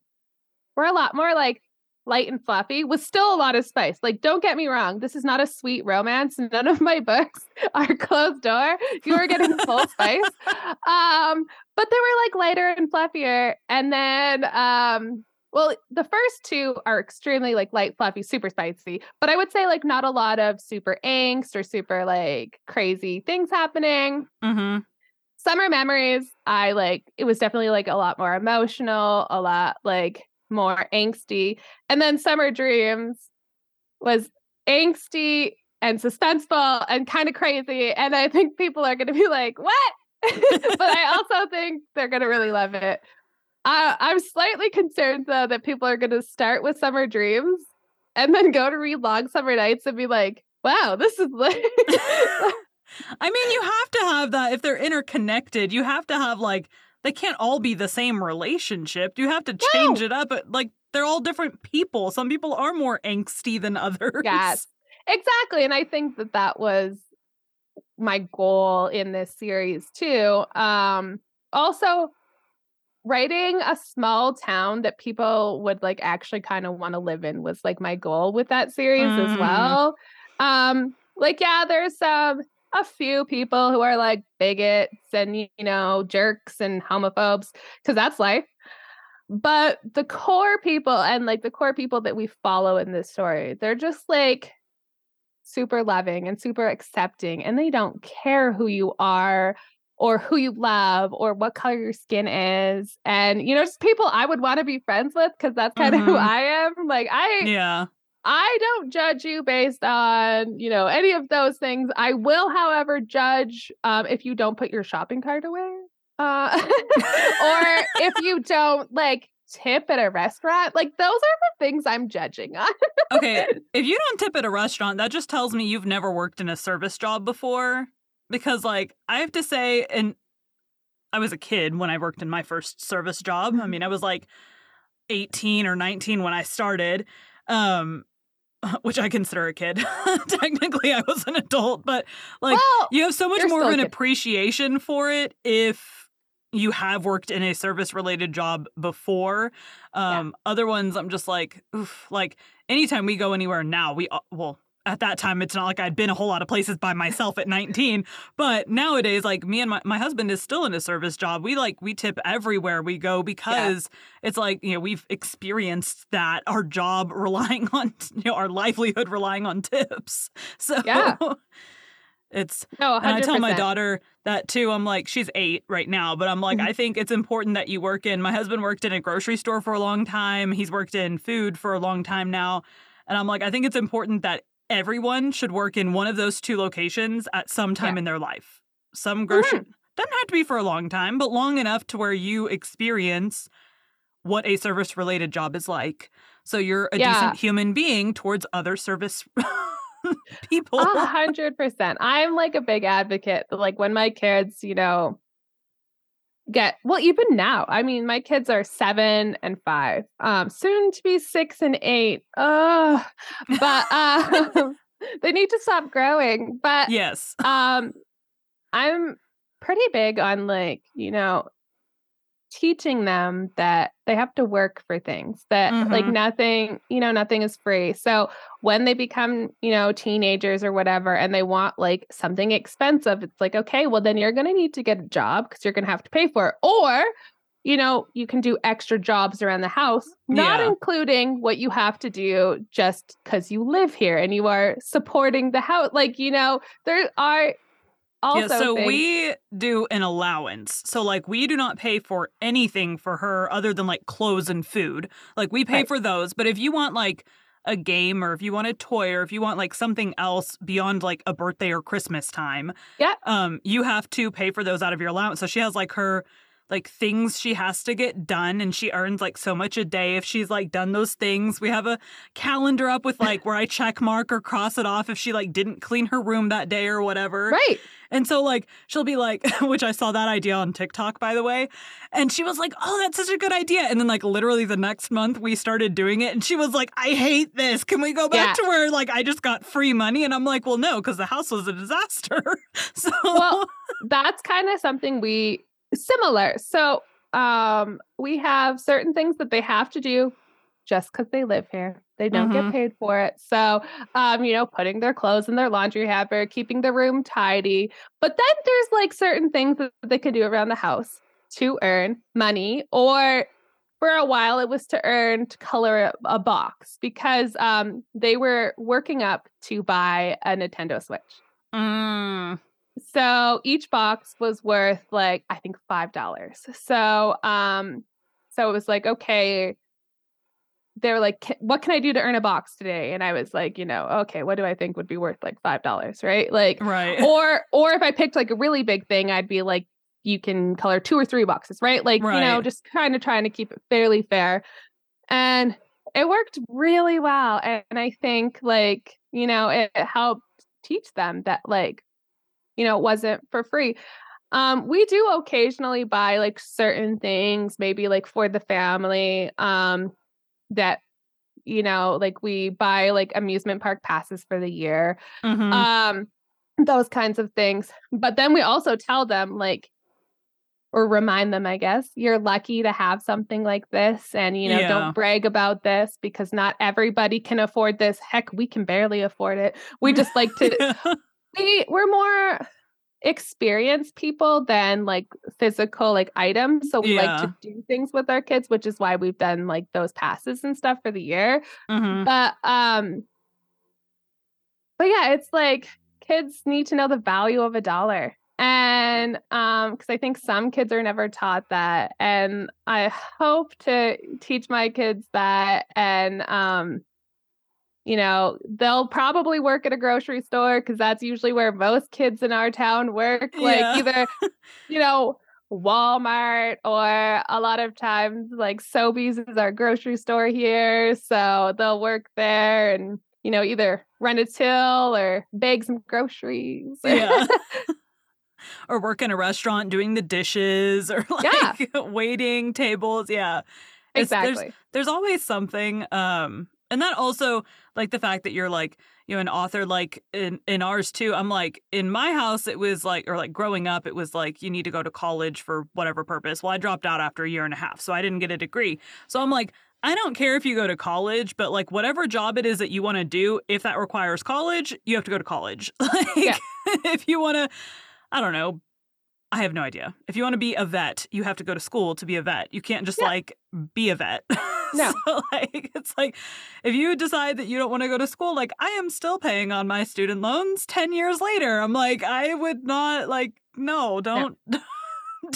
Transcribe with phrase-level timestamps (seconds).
[0.76, 1.62] were a lot more like
[2.08, 4.00] light and fluffy with still a lot of spice.
[4.02, 6.40] Like, don't get me wrong, this is not a sweet romance.
[6.40, 8.78] None of my books are closed door.
[9.06, 10.24] You are getting full spice.
[10.88, 13.56] Um, but they were like lighter and fluffier.
[13.70, 15.26] And then um,
[15.58, 19.02] well, the first two are extremely like light, fluffy, super spicy.
[19.20, 23.22] But I would say like not a lot of super angst or super like crazy
[23.22, 24.28] things happening.
[24.44, 24.78] hmm
[25.38, 30.26] Summer Memories, I like it was definitely like a lot more emotional, a lot like
[30.52, 31.58] more angsty.
[31.90, 33.18] And then Summer Dreams
[34.00, 34.30] was
[34.70, 37.92] angsty and suspenseful and kind of crazy.
[37.92, 39.94] And I think people are going to be like, what?
[40.22, 43.00] but I also think they're going to really love it.
[43.68, 47.60] Uh, I'm slightly concerned though that people are going to start with Summer Dreams
[48.16, 51.62] and then go to read Long Summer Nights and be like, wow, this is like.
[53.20, 55.74] I mean, you have to have that if they're interconnected.
[55.74, 56.70] You have to have like
[57.04, 59.20] they can't all be the same relationship.
[59.20, 60.06] You have to change No.
[60.06, 60.30] it up.
[60.30, 62.12] But like they're all different people.
[62.12, 64.22] Some people are more angsty than others.
[64.24, 64.66] Yes.
[65.08, 65.66] Exactly.
[65.66, 66.98] And I think that that was
[67.98, 70.46] my goal in this series too.
[70.56, 71.20] Um
[71.52, 72.12] also
[73.08, 77.42] writing a small town that people would like actually kind of want to live in
[77.42, 79.40] was like my goal with that series as Mm.
[79.40, 79.96] well.
[80.40, 82.42] Um like yeah, there's um
[82.76, 87.48] a few people who are like bigots and you know jerks and homophobes
[87.82, 88.46] because that's life.
[89.30, 93.56] But the core people and like the core people that we follow in this story,
[93.60, 94.52] they're just like
[95.44, 99.56] super loving and super accepting and they don't care who you are
[99.98, 104.06] or who you love or what color your skin is and you know just people
[104.12, 107.08] i would want to be friends with because that's kind of who i am like
[107.12, 107.86] i Yeah.
[108.24, 113.00] i don't judge you based on you know any of those things i will however
[113.02, 115.76] judge um, if you don't put your shopping cart away
[116.20, 121.84] uh, or if you don't like tip at a restaurant like those are the things
[121.86, 122.68] i'm judging on
[123.14, 123.48] Okay.
[123.74, 126.50] if you don't tip at a restaurant, that just tells me you've never worked in
[126.50, 127.88] a service job before.
[128.30, 130.16] Because like I have to say, and
[131.14, 133.56] I was a kid when I worked in my first service job.
[133.62, 134.28] I mean, I was like
[135.10, 137.06] 18 or 19 when I started.
[137.48, 138.06] Um
[138.82, 139.78] which I consider a kid.
[140.28, 142.06] Technically, I was an adult, but
[142.42, 146.08] like well you have so much more of an appreciation for it if
[146.52, 149.52] you have worked in a service related job before.
[149.96, 150.20] Yeah.
[150.20, 152.38] Um, Other ones, I'm just like, oof, like
[152.70, 154.58] anytime we go anywhere now, we, well,
[154.88, 157.38] at that time, it's not like I'd been a whole lot of places by myself
[157.38, 158.06] at 19.
[158.38, 161.44] But nowadays, like me and my, my husband is still in a service job.
[161.44, 163.90] We like, we tip everywhere we go because
[164.24, 169.10] it's like, you know, we've experienced that our job relying on, you know, our livelihood
[169.10, 170.30] relying on tips.
[170.58, 171.18] So Yeah.
[172.30, 173.04] it's, no 100%.
[173.04, 174.72] and I tell my daughter that too.
[174.72, 176.68] I'm like, she's eight right now, but I'm like, Mhm.
[176.68, 178.22] I think it's important that you work in.
[178.22, 180.52] My husband worked in a grocery store for a long time.
[180.52, 182.64] He's worked in food for a long time now.
[183.08, 186.42] And I'm like, I think it's important that everyone should work in one of those
[186.42, 188.00] two locations at some time Yeah.
[188.00, 188.62] in their life.
[188.94, 189.70] Some grocery Mm-hmm.
[189.96, 193.50] doesn't have to be for a long time, but long enough to where you experience
[194.24, 196.12] what a service related job is like.
[196.44, 197.14] So you're a Yeah.
[197.14, 199.24] decent human being towards other service
[200.50, 200.80] people.
[200.80, 201.98] A hundred percent.
[202.02, 203.46] I'm like a big advocate.
[203.52, 205.20] Like when my kids, you know,
[206.52, 207.66] get well, even now.
[207.68, 212.24] I mean, my kids are seven and five, um, soon to be six and eight.
[212.38, 213.06] Oh,
[213.60, 213.92] but
[214.58, 214.76] um,
[215.22, 216.60] they need to stop growing.
[216.62, 217.36] But yes.
[217.44, 217.94] um,
[218.74, 219.18] I'm
[219.60, 221.48] pretty big on like you know
[222.52, 226.14] teaching them that they have to work for things that like Mhm.
[226.14, 228.30] nothing you know nothing is free so
[228.62, 233.40] when they become you know teenagers or whatever and they want like something expensive it's
[233.42, 235.86] like okay well then you're going to need to get a job because you're going
[235.86, 237.04] to have to pay for it or
[237.64, 240.68] you know you can do extra jobs around the house not Yeah.
[240.68, 245.52] including what you have to do just because you live here and you are supporting
[245.52, 247.54] the house like you know there are
[248.24, 250.82] also yeah, so we do an allowance.
[250.86, 254.66] So like we do not pay for anything for her other than like clothes and
[254.66, 255.10] food.
[255.36, 255.88] Like we pay Right.
[255.88, 257.28] for those, but if you want like
[257.66, 260.58] a game or if you want a toy or if you want like something else
[260.64, 263.16] beyond like a birthday or Christmas time, Yeah.
[263.24, 265.40] um you have to pay for those out of your allowance.
[265.40, 266.26] So she has like her
[266.70, 270.18] like things she has to get done and she earns like so much a day
[270.18, 271.62] if she's like done those things.
[271.62, 271.98] We have a
[272.34, 275.54] calendar up with like where I check mark or cross it off if she like
[275.54, 277.50] didn't clean her room that day or whatever.
[277.50, 281.34] right And so, like, she'll be like, which I saw that idea on TikTok, by
[281.34, 281.68] the way.
[282.14, 283.82] And she was like, oh, that's such a good idea.
[283.82, 286.32] And then, like, literally the next month, we started doing it.
[286.32, 287.84] And she was like, I hate this.
[287.84, 288.64] Can we go back Yeah.
[288.64, 290.24] to where, like, I just got free money?
[290.24, 292.42] And I'm like, well, no, because the house was a disaster.
[292.94, 293.66] so, Well,
[294.08, 296.56] that's kind of something we similar.
[296.58, 297.02] So
[297.34, 300.34] um we have certain things that they have to do
[300.86, 302.02] just because they live here.
[302.18, 302.54] They don't Mhm.
[302.54, 303.36] get paid for it.
[303.38, 303.82] So
[304.16, 307.92] um, you know, putting their clothes in their laundry hamper, keeping the room tidy.
[308.22, 311.20] But then there's like certain things that they can do around the house
[311.58, 313.46] to earn money or
[314.00, 318.38] for a while it was to earn to color a, a box because um they
[318.38, 321.22] were working up to buy a Nintendo Switch.
[321.74, 322.60] Mm,
[323.00, 326.66] So each box was worth like I think five dollars.
[326.74, 328.04] So um,
[328.52, 329.76] so it was like okay.
[331.00, 333.54] They were like, "What can I do to earn a box today?" And I was
[333.54, 336.52] like, "You know, okay, what do I think would be worth like five dollars, right?
[336.52, 337.22] Like, right.
[337.22, 339.86] or or if I picked like a really big thing, I'd be like,
[340.28, 342.04] you can color two or three boxes, right?
[342.04, 344.64] Like, you know, just kind of trying to keep it fairly fair.
[345.30, 345.76] And
[346.14, 347.60] it worked really well.
[347.64, 350.42] And, and I think like, you know, it, it helped
[350.84, 352.04] teach them that like
[352.78, 353.98] you know, it wasn't for free.
[354.54, 360.12] Um, we do occasionally buy like certain things, maybe like for the family, um,
[360.70, 361.00] that
[361.66, 365.18] you know, like we buy like amusement park passes for the year.
[365.44, 365.74] Mhm.
[365.74, 366.28] Um,
[366.78, 367.92] those kinds of things.
[368.14, 369.90] But then we also tell them like
[370.94, 374.80] or remind them, I guess, you're lucky to have something like this and you know,
[374.80, 374.88] Yeah.
[374.88, 378.20] don't brag about this because not everybody can afford this.
[378.20, 379.76] Heck, we can barely afford it.
[380.00, 381.18] We just like to
[381.58, 382.60] we we're more
[383.22, 388.42] experienced people than like physical like items so we like to do things with our
[388.42, 391.64] kids which is why we've done like those passes and stuff for the year.
[391.90, 392.26] Mhm.
[392.26, 393.24] but um
[395.00, 395.88] but yeah it's like
[396.22, 398.38] kids need to know the value of a dollar.
[398.60, 404.18] And um because i think some kids are never taught that and i hope to
[404.40, 407.02] teach my kids that and um
[408.08, 412.42] you know they'll probably work at a grocery store because that's usually where most kids
[412.42, 413.98] in our town work like Yeah.
[413.98, 414.28] either
[414.90, 415.40] you know
[415.70, 421.14] Walmart or a lot of times like Sobeys is our grocery store here.
[421.16, 426.98] So they'll work there and, you know, either run a till or bag some groceries.
[427.04, 427.48] Yeah.
[428.90, 433.30] or work in a restaurant doing the dishes or like waiting tables.
[433.30, 433.64] Yeah.
[434.16, 434.74] It's- there's- exactly.
[434.94, 437.64] there's always something um and that also
[437.96, 438.98] like the fact that you're like
[439.28, 442.80] you know an author like in in ours too i'm like in my house it
[442.80, 445.62] was like or like growing up it was like you need to go to college
[445.62, 446.64] for whatever purpose.
[446.64, 448.58] Well i dropped out after a year and a half so i didn't get a
[448.58, 449.00] degree.
[449.28, 449.74] So i'm like
[450.04, 452.92] i don't care if you go to college but like whatever job it is that
[452.92, 455.92] you want to do if that requires college you have to go to college.
[456.00, 456.58] Like Yeah.
[457.06, 457.70] if you want to
[458.32, 458.80] i don't know
[459.52, 460.14] I have no idea.
[460.28, 462.36] If you want to be a vet, you have to go to school to be
[462.36, 462.68] a vet.
[462.74, 463.28] You can't just Yeah.
[463.28, 463.58] like
[463.94, 464.44] be a vet.
[464.94, 465.12] No.
[465.26, 466.34] so like it's like
[466.82, 469.38] if you decide that you don't want to go to school, like I am still
[469.38, 471.80] paying on my student loans 10 years later.
[471.80, 474.82] I'm like I would not like no, don't don't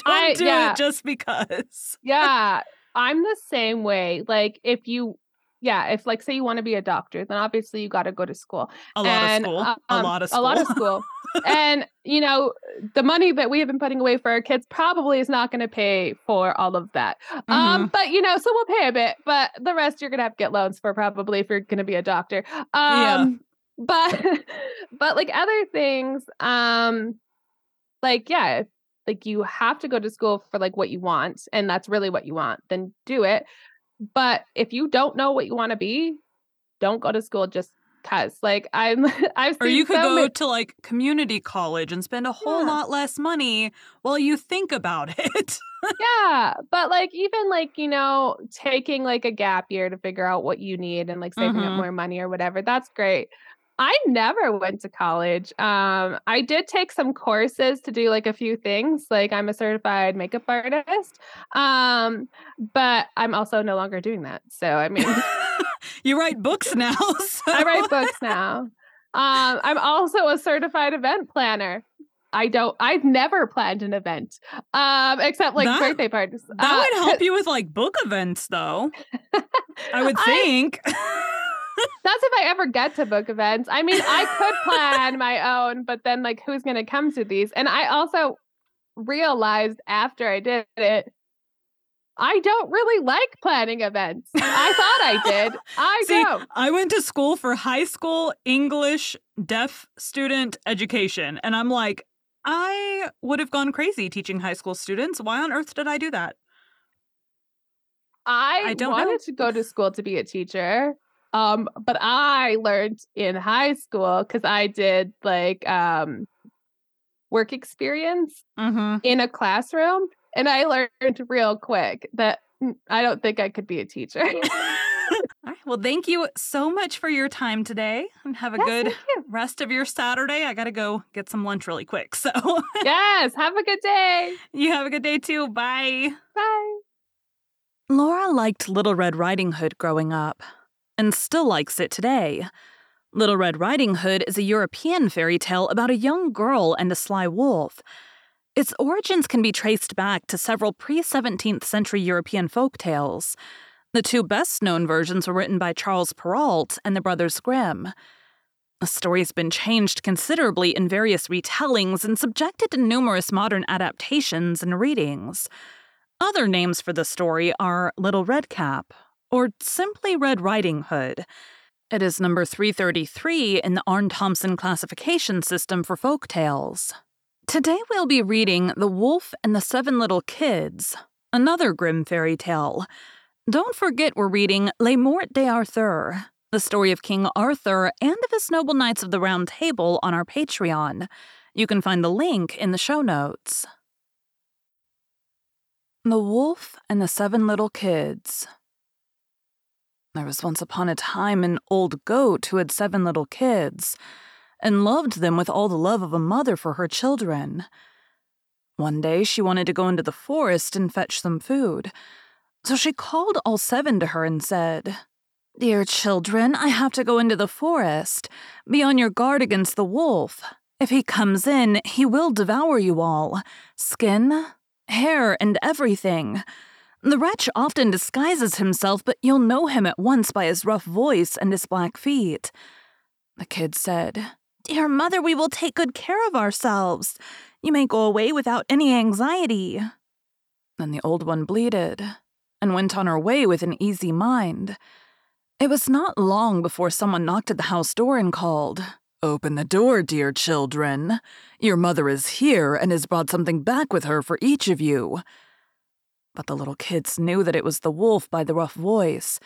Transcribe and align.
I- 0.05 0.33
do 0.33 0.43
yeah. 0.43 0.71
it 0.71 0.77
just 0.77 1.03
because. 1.05 1.97
yeah. 2.03 2.61
I'm 2.93 3.23
the 3.23 3.37
same 3.47 3.83
way. 3.83 4.23
Like 4.27 4.59
if 4.65 4.85
you 4.85 5.17
yeah, 5.61 5.87
if 5.87 6.05
like 6.07 6.23
say 6.23 6.33
you 6.33 6.43
want 6.43 6.57
to 6.57 6.63
be 6.63 6.73
a 6.73 6.81
doctor, 6.81 7.23
then 7.23 7.37
obviously 7.37 7.81
you 7.81 7.89
got 7.89 8.03
to 8.03 8.11
go 8.11 8.25
to 8.25 8.33
school. 8.33 8.69
A 8.95 9.03
lot 9.03 9.23
and, 9.23 9.45
of 9.45 9.51
school. 9.51 9.59
um, 9.59 9.77
a 9.89 10.03
lot 10.03 10.21
of 10.23 10.29
school. 10.29 10.39
A 10.39 10.41
lot 10.41 10.57
of 10.59 10.67
school. 10.67 11.03
and 11.45 11.87
you 12.03 12.19
know, 12.19 12.53
the 12.95 13.03
money 13.03 13.31
that 13.31 13.49
we 13.49 13.59
have 13.59 13.67
been 13.67 13.79
putting 13.79 13.99
away 13.99 14.17
for 14.17 14.31
our 14.31 14.41
kids 14.41 14.65
probably 14.69 15.19
is 15.19 15.29
not 15.29 15.51
going 15.51 15.61
to 15.61 15.67
pay 15.67 16.15
for 16.25 16.59
all 16.59 16.75
of 16.75 16.91
that. 16.93 17.17
Mm-hmm. 17.31 17.53
Um, 17.53 17.87
but 17.87 18.09
you 18.09 18.21
know, 18.21 18.37
so 18.37 18.51
we'll 18.51 18.79
pay 18.79 18.87
a 18.87 18.91
bit, 18.91 19.17
but 19.23 19.51
the 19.61 19.75
rest 19.75 20.01
you're 20.01 20.09
gonna 20.09 20.23
have 20.23 20.33
to 20.33 20.37
get 20.37 20.51
loans 20.51 20.79
for 20.79 20.93
probably 20.93 21.39
if 21.39 21.49
you're 21.49 21.59
gonna 21.59 21.83
be 21.83 21.95
a 21.95 22.01
doctor. 22.01 22.43
Yeah. 22.73 23.15
Um, 23.15 23.39
but 23.77 24.25
but 24.91 25.15
like 25.15 25.29
other 25.33 25.65
things, 25.71 26.23
um, 26.39 27.15
like 28.01 28.29
yeah, 28.29 28.63
like 29.07 29.25
you 29.25 29.43
have 29.43 29.79
to 29.79 29.87
go 29.87 29.99
to 29.99 30.09
school 30.09 30.43
for 30.51 30.59
like 30.59 30.75
what 30.75 30.89
you 30.89 30.99
want, 30.99 31.47
and 31.53 31.69
that's 31.69 31.87
really 31.87 32.09
what 32.09 32.25
you 32.25 32.33
want, 32.33 32.61
then 32.69 32.93
do 33.05 33.23
it. 33.23 33.45
But 34.13 34.45
if 34.55 34.73
you 34.73 34.87
don't 34.87 35.15
know 35.15 35.31
what 35.31 35.45
you 35.45 35.55
want 35.55 35.71
to 35.71 35.75
be, 35.77 36.15
don't 36.79 36.99
go 36.99 37.11
to 37.11 37.21
school 37.21 37.45
just 37.47 37.71
cause. 38.03 38.35
Like 38.41 38.67
I'm, 38.73 39.05
I've 39.35 39.57
or 39.61 39.67
you 39.67 39.85
could 39.85 39.95
so 39.97 40.01
go 40.01 40.15
many- 40.15 40.29
to 40.31 40.47
like 40.47 40.73
community 40.81 41.39
college 41.39 41.91
and 41.91 42.03
spend 42.03 42.25
a 42.25 42.31
whole 42.31 42.61
Yeah. 42.61 42.65
lot 42.71 42.89
less 42.89 43.19
money 43.19 43.71
while 44.01 44.17
you 44.17 44.37
think 44.37 44.71
about 44.71 45.13
it. 45.19 45.57
yeah 45.99 46.53
but 46.69 46.91
like 46.91 47.09
even 47.13 47.49
like 47.49 47.75
you 47.75 47.87
know 47.87 48.37
taking 48.51 49.03
like 49.03 49.25
a 49.25 49.31
gap 49.31 49.65
year 49.69 49.89
to 49.89 49.97
figure 49.97 50.25
out 50.25 50.43
what 50.43 50.59
you 50.59 50.77
need 50.77 51.09
and 51.09 51.19
like 51.19 51.33
saving 51.33 51.57
up 51.61 51.71
Mhm. 51.71 51.77
more 51.77 51.91
money 51.91 52.19
or 52.19 52.29
whatever 52.29 52.61
that's 52.61 52.87
great 52.95 53.29
i 53.81 53.93
never 54.05 54.55
went 54.57 54.79
to 54.79 54.87
college 54.89 55.51
um 55.59 56.17
i 56.27 56.39
did 56.41 56.67
take 56.67 56.91
some 56.91 57.13
courses 57.13 57.81
to 57.81 57.91
do 57.91 58.09
like 58.11 58.27
a 58.27 58.33
few 58.33 58.55
things 58.55 59.07
like 59.09 59.33
i'm 59.33 59.49
a 59.49 59.53
certified 59.53 60.15
makeup 60.15 60.43
artist 60.47 61.19
um 61.55 62.27
but 62.73 63.07
i'm 63.17 63.33
also 63.33 63.61
no 63.63 63.75
longer 63.75 63.99
doing 63.99 64.21
that 64.21 64.41
so 64.49 64.67
i 64.67 64.87
mean 64.87 65.07
you 66.03 66.17
write 66.19 66.41
books 66.41 66.75
now. 66.75 66.93
So. 66.93 67.41
i 67.47 67.63
write 67.63 67.89
books 67.89 68.17
now 68.21 68.59
um 68.59 69.59
i'm 69.63 69.77
also 69.79 70.27
a 70.27 70.37
certified 70.37 70.93
event 70.93 71.29
planner 71.29 71.83
I 72.33 72.47
don't. 72.47 72.77
I've 72.79 73.03
never 73.03 73.45
planned 73.45 73.83
an 73.83 73.93
event, 73.93 74.39
um, 74.73 75.19
except 75.19 75.53
like 75.53 75.65
That- 75.65 75.81
birthday 75.81 76.07
parties. 76.07 76.41
That 76.47 76.63
Uh, 76.63 76.77
would 76.79 77.03
help 77.09 77.21
you 77.25 77.33
with 77.33 77.45
like 77.45 77.73
book 77.73 77.95
events, 78.05 78.47
though. 78.47 78.89
I 79.93 80.01
would 80.05 80.15
I- 80.17 80.23
think. 80.23 80.79
That's 82.03 82.23
if 82.23 82.33
I 82.39 82.49
ever 82.49 82.65
get 82.65 82.95
to 82.95 83.05
book 83.05 83.29
events. 83.29 83.69
I 83.71 83.83
mean, 83.83 84.01
I 84.01 84.25
could 84.37 84.71
plan 84.73 85.17
my 85.17 85.67
own, 85.69 85.83
but 85.83 86.03
then 86.03 86.23
like 86.23 86.41
who's 86.45 86.63
going 86.63 86.75
to 86.75 86.85
come 86.85 87.11
to 87.13 87.23
these? 87.23 87.51
And 87.53 87.67
I 87.67 87.87
also 87.87 88.37
realized 88.95 89.79
after 89.87 90.27
I 90.27 90.39
did 90.39 90.65
it, 90.77 91.11
I 92.17 92.39
don't 92.39 92.69
really 92.69 93.03
like 93.03 93.37
planning 93.41 93.81
events. 93.81 94.29
I 94.35 94.73
thought 94.73 95.01
I 95.01 95.21
did. 95.49 95.59
I 95.77 96.03
See, 96.07 96.23
don't. 96.23 96.47
I 96.55 96.69
went 96.71 96.91
to 96.91 97.01
school 97.01 97.35
for 97.35 97.55
high 97.55 97.85
school 97.85 98.33
English 98.45 99.15
deaf 99.43 99.87
student 99.97 100.57
education, 100.65 101.39
and 101.43 101.55
I'm 101.55 101.69
like, 101.69 102.05
I 102.45 103.09
would 103.21 103.39
have 103.39 103.51
gone 103.51 103.71
crazy 103.71 104.09
teaching 104.09 104.39
high 104.39 104.53
school 104.53 104.75
students. 104.75 105.19
Why 105.21 105.41
on 105.41 105.51
earth 105.51 105.73
did 105.73 105.87
I 105.87 105.97
do 105.97 106.11
that? 106.11 106.35
I, 108.25 108.63
I 108.67 108.73
don't 108.73 108.91
know. 108.91 108.97
wanted 108.97 109.21
to 109.25 109.31
go 109.31 109.51
to 109.51 109.63
school 109.63 109.91
to 109.91 110.03
be 110.03 110.17
a 110.17 110.23
teacher. 110.23 110.95
Um, 111.33 111.69
but 111.85 111.97
I 112.01 112.57
learned 112.61 112.99
in 113.15 113.35
high 113.35 113.73
school 113.75 114.23
because 114.23 114.43
I 114.43 114.67
did 114.67 115.13
like 115.23 115.67
um 115.69 116.27
work 117.29 117.53
experience 117.53 118.43
Mm-hmm. 118.59 118.97
in 119.03 119.19
a 119.21 119.27
classroom 119.27 120.07
and 120.35 120.47
I 120.49 120.65
learned 120.65 121.21
real 121.29 121.55
quick 121.57 122.09
that 122.13 122.39
I 122.89 123.01
don't 123.01 123.21
think 123.21 123.39
I 123.39 123.49
could 123.49 123.65
be 123.65 123.79
a 123.79 123.85
teacher. 123.85 124.21
All 124.23 124.33
right. 125.45 125.57
Well, 125.65 125.79
thank 125.81 126.07
you 126.07 126.27
so 126.37 126.69
much 126.69 126.97
for 126.99 127.09
your 127.09 127.27
time 127.29 127.63
today, 127.63 128.07
and 128.23 128.35
have 128.35 128.53
a 128.53 128.57
Yes, 128.57 128.65
good 128.83 128.93
rest 129.29 129.61
of 129.61 129.71
your 129.71 129.85
Saturday. 129.85 130.43
I 130.45 130.53
got 130.53 130.65
to 130.65 130.71
go 130.71 131.03
get 131.13 131.29
some 131.29 131.43
lunch 131.43 131.65
really 131.67 131.85
quick. 131.85 132.13
So 132.15 132.29
yes, 132.83 133.33
have 133.35 133.55
a 133.55 133.63
good 133.63 133.79
day. 133.81 134.35
you 134.53 134.71
have 134.71 134.85
a 134.85 134.89
good 134.89 135.03
day 135.03 135.17
too. 135.17 135.47
Bye. 135.47 136.09
Bye. 136.35 136.77
Laura 137.89 138.29
liked 138.31 138.69
Little 138.69 138.95
Red 138.95 139.15
Riding 139.15 139.53
Hood 139.53 139.77
growing 139.77 140.13
up, 140.13 140.43
and 141.01 141.15
still 141.15 141.47
likes 141.47 141.79
it 141.79 141.89
today. 141.89 142.45
Little 143.11 143.35
Red 143.35 143.59
Riding 143.59 143.95
Hood 143.95 144.23
is 144.27 144.37
a 144.37 144.43
European 144.43 145.09
fairy 145.09 145.39
tale 145.39 145.67
about 145.69 145.89
a 145.89 145.95
young 145.95 146.31
girl 146.31 146.75
and 146.77 146.91
a 146.91 146.95
sly 146.95 147.27
wolf. 147.27 147.81
Its 148.55 148.71
origins 148.77 149.25
can 149.25 149.41
be 149.41 149.51
traced 149.51 149.95
back 149.95 150.27
to 150.27 150.37
several 150.37 150.73
pre 150.73 151.01
17th 151.01 151.63
century 151.63 151.99
European 151.99 152.47
folk 152.47 152.77
tales. 152.77 153.35
The 153.93 154.03
two 154.03 154.21
best 154.21 154.61
known 154.61 154.85
versions 154.85 155.27
were 155.27 155.33
written 155.33 155.57
by 155.57 155.73
Charles 155.73 156.13
Perrault 156.13 156.77
and 156.85 156.95
the 156.95 157.01
Brothers 157.01 157.39
Grimm. 157.39 157.93
The 158.79 158.85
story's 158.85 159.31
been 159.31 159.49
changed 159.49 160.03
considerably 160.03 160.69
in 160.69 160.87
various 160.87 161.29
retellings 161.29 162.05
and 162.05 162.19
subjected 162.19 162.69
to 162.71 162.77
numerous 162.77 163.31
modern 163.31 163.65
adaptations 163.67 164.61
and 164.61 164.79
readings. 164.79 165.49
Other 166.19 166.47
names 166.47 166.79
for 166.79 166.93
the 166.93 167.05
story 167.05 167.53
are 167.59 167.91
Little 167.97 168.23
Red 168.23 168.49
Cap, 168.49 168.93
or 169.31 169.49
simply 169.61 170.15
Red 170.15 170.41
Riding 170.41 170.83
Hood. 170.83 171.25
It 171.89 172.01
is 172.01 172.19
number 172.19 172.45
333 172.45 173.61
in 173.61 173.73
the 173.73 173.83
Aarne-Thompson 173.87 174.57
classification 174.57 175.41
system 175.41 175.83
for 175.83 175.97
folk 175.97 176.27
tales. 176.27 176.93
Today 177.47 177.79
we'll 177.89 178.05
be 178.05 178.21
reading 178.21 178.71
The 178.77 178.87
Wolf 178.87 179.33
and 179.43 179.55
the 179.55 179.61
Seven 179.61 179.99
Little 179.99 180.21
Kids, 180.21 180.95
another 181.33 181.73
Grimm 181.73 182.05
fairy 182.05 182.37
tale. 182.37 182.85
Don't 183.49 183.75
forget 183.75 184.15
we're 184.15 184.29
reading 184.29 184.69
Le 184.79 184.95
Morte 184.95 185.33
d'Arthur, 185.33 186.27
the 186.51 186.59
story 186.59 186.91
of 186.91 187.01
King 187.01 187.27
Arthur 187.35 187.91
and 188.01 188.11
of 188.11 188.31
his 188.31 188.51
noble 188.51 188.73
knights 188.73 189.03
of 189.03 189.11
the 189.11 189.19
Round 189.19 189.47
Table 189.47 189.99
on 190.03 190.13
our 190.13 190.23
Patreon. 190.23 191.07
You 191.53 191.67
can 191.67 191.81
find 191.81 192.03
the 192.03 192.09
link 192.09 192.57
in 192.57 192.71
the 192.71 192.77
show 192.77 193.01
notes. 193.01 193.65
The 196.05 196.19
Wolf 196.19 196.77
and 196.89 197.01
the 197.01 197.07
Seven 197.07 197.47
Little 197.47 197.69
Kids. 197.69 198.47
There 200.13 200.25
was 200.25 200.43
once 200.43 200.61
upon 200.61 200.89
a 200.89 200.95
time 200.95 201.41
an 201.43 201.57
old 201.69 202.03
goat 202.03 202.45
who 202.47 202.57
had 202.57 202.69
seven 202.69 203.05
little 203.05 203.25
kids 203.25 203.95
and 204.61 204.83
loved 204.83 205.19
them 205.21 205.37
with 205.37 205.49
all 205.49 205.69
the 205.69 205.77
love 205.77 206.01
of 206.01 206.11
a 206.11 206.19
mother 206.19 206.57
for 206.57 206.73
her 206.73 206.87
children. 206.87 207.63
One 208.75 208.99
day 208.99 209.23
she 209.23 209.41
wanted 209.41 209.67
to 209.67 209.73
go 209.73 209.87
into 209.87 210.03
the 210.03 210.11
forest 210.11 210.75
and 210.75 210.93
fetch 210.93 211.21
some 211.21 211.39
food, 211.39 211.93
so 212.65 212.75
she 212.75 212.91
called 212.91 213.37
all 213.45 213.57
seven 213.57 214.01
to 214.01 214.07
her 214.07 214.25
and 214.25 214.43
said, 214.43 214.97
Dear 215.57 215.85
children, 215.85 216.55
I 216.55 216.67
have 216.67 216.91
to 216.93 217.05
go 217.05 217.17
into 217.17 217.37
the 217.37 217.47
forest. 217.47 218.27
Be 218.69 218.83
on 218.83 218.97
your 218.97 219.09
guard 219.09 219.41
against 219.41 219.77
the 219.77 219.85
wolf. 219.85 220.43
If 220.79 220.89
he 220.89 221.03
comes 221.03 221.47
in, 221.47 221.79
he 221.85 222.05
will 222.05 222.31
devour 222.31 222.79
you 222.79 222.99
all 222.99 223.41
skin, 223.77 224.45
hair, 224.89 225.37
and 225.39 225.57
everything. 225.61 226.43
The 227.03 227.17
wretch 227.17 227.49
often 227.55 227.89
disguises 227.89 228.55
himself, 228.55 229.03
but 229.03 229.17
you'll 229.23 229.39
know 229.39 229.65
him 229.65 229.87
at 229.87 229.97
once 229.97 230.31
by 230.31 230.45
his 230.45 230.65
rough 230.65 230.83
voice 230.83 231.35
and 231.35 231.51
his 231.51 231.65
black 231.65 231.97
feet. 231.97 232.51
The 233.37 233.45
kid 233.45 233.73
said, 233.73 234.23
Dear 234.63 234.87
mother, 234.87 235.19
we 235.19 235.33
will 235.33 235.49
take 235.49 235.73
good 235.73 235.95
care 235.95 236.27
of 236.27 236.35
ourselves. 236.35 237.17
You 237.63 237.71
may 237.71 237.87
go 237.87 238.03
away 238.03 238.31
without 238.31 238.65
any 238.69 238.93
anxiety. 238.93 239.81
Then 240.77 240.91
the 240.91 241.01
old 241.03 241.23
one 241.23 241.45
bleated 241.45 242.03
and 242.61 242.75
went 242.75 242.95
on 242.95 243.07
her 243.07 243.19
way 243.19 243.47
with 243.47 243.63
an 243.63 243.81
easy 243.81 244.11
mind. 244.11 244.77
It 245.59 245.69
was 245.71 245.89
not 245.89 246.19
long 246.19 246.61
before 246.61 246.91
someone 246.91 247.25
knocked 247.25 247.49
at 247.49 247.57
the 247.57 247.63
house 247.63 247.95
door 247.95 248.17
and 248.17 248.31
called, 248.31 248.83
Open 249.23 249.55
the 249.55 249.65
door, 249.65 250.03
dear 250.03 250.31
children. 250.31 251.19
Your 251.59 251.77
mother 251.77 252.09
is 252.09 252.27
here 252.27 252.75
and 252.75 252.91
has 252.91 253.07
brought 253.07 253.31
something 253.31 253.63
back 253.63 253.91
with 253.91 254.03
her 254.03 254.21
for 254.21 254.37
each 254.41 254.67
of 254.67 254.79
you. 254.79 255.21
But 256.33 256.47
the 256.47 256.55
little 256.55 256.75
kids 256.75 257.19
knew 257.19 257.43
that 257.43 257.55
it 257.55 257.63
was 257.63 257.79
the 257.79 257.91
wolf 257.91 258.29
by 258.29 258.43
the 258.43 258.53
rough 258.53 258.73
voice. 258.73 259.39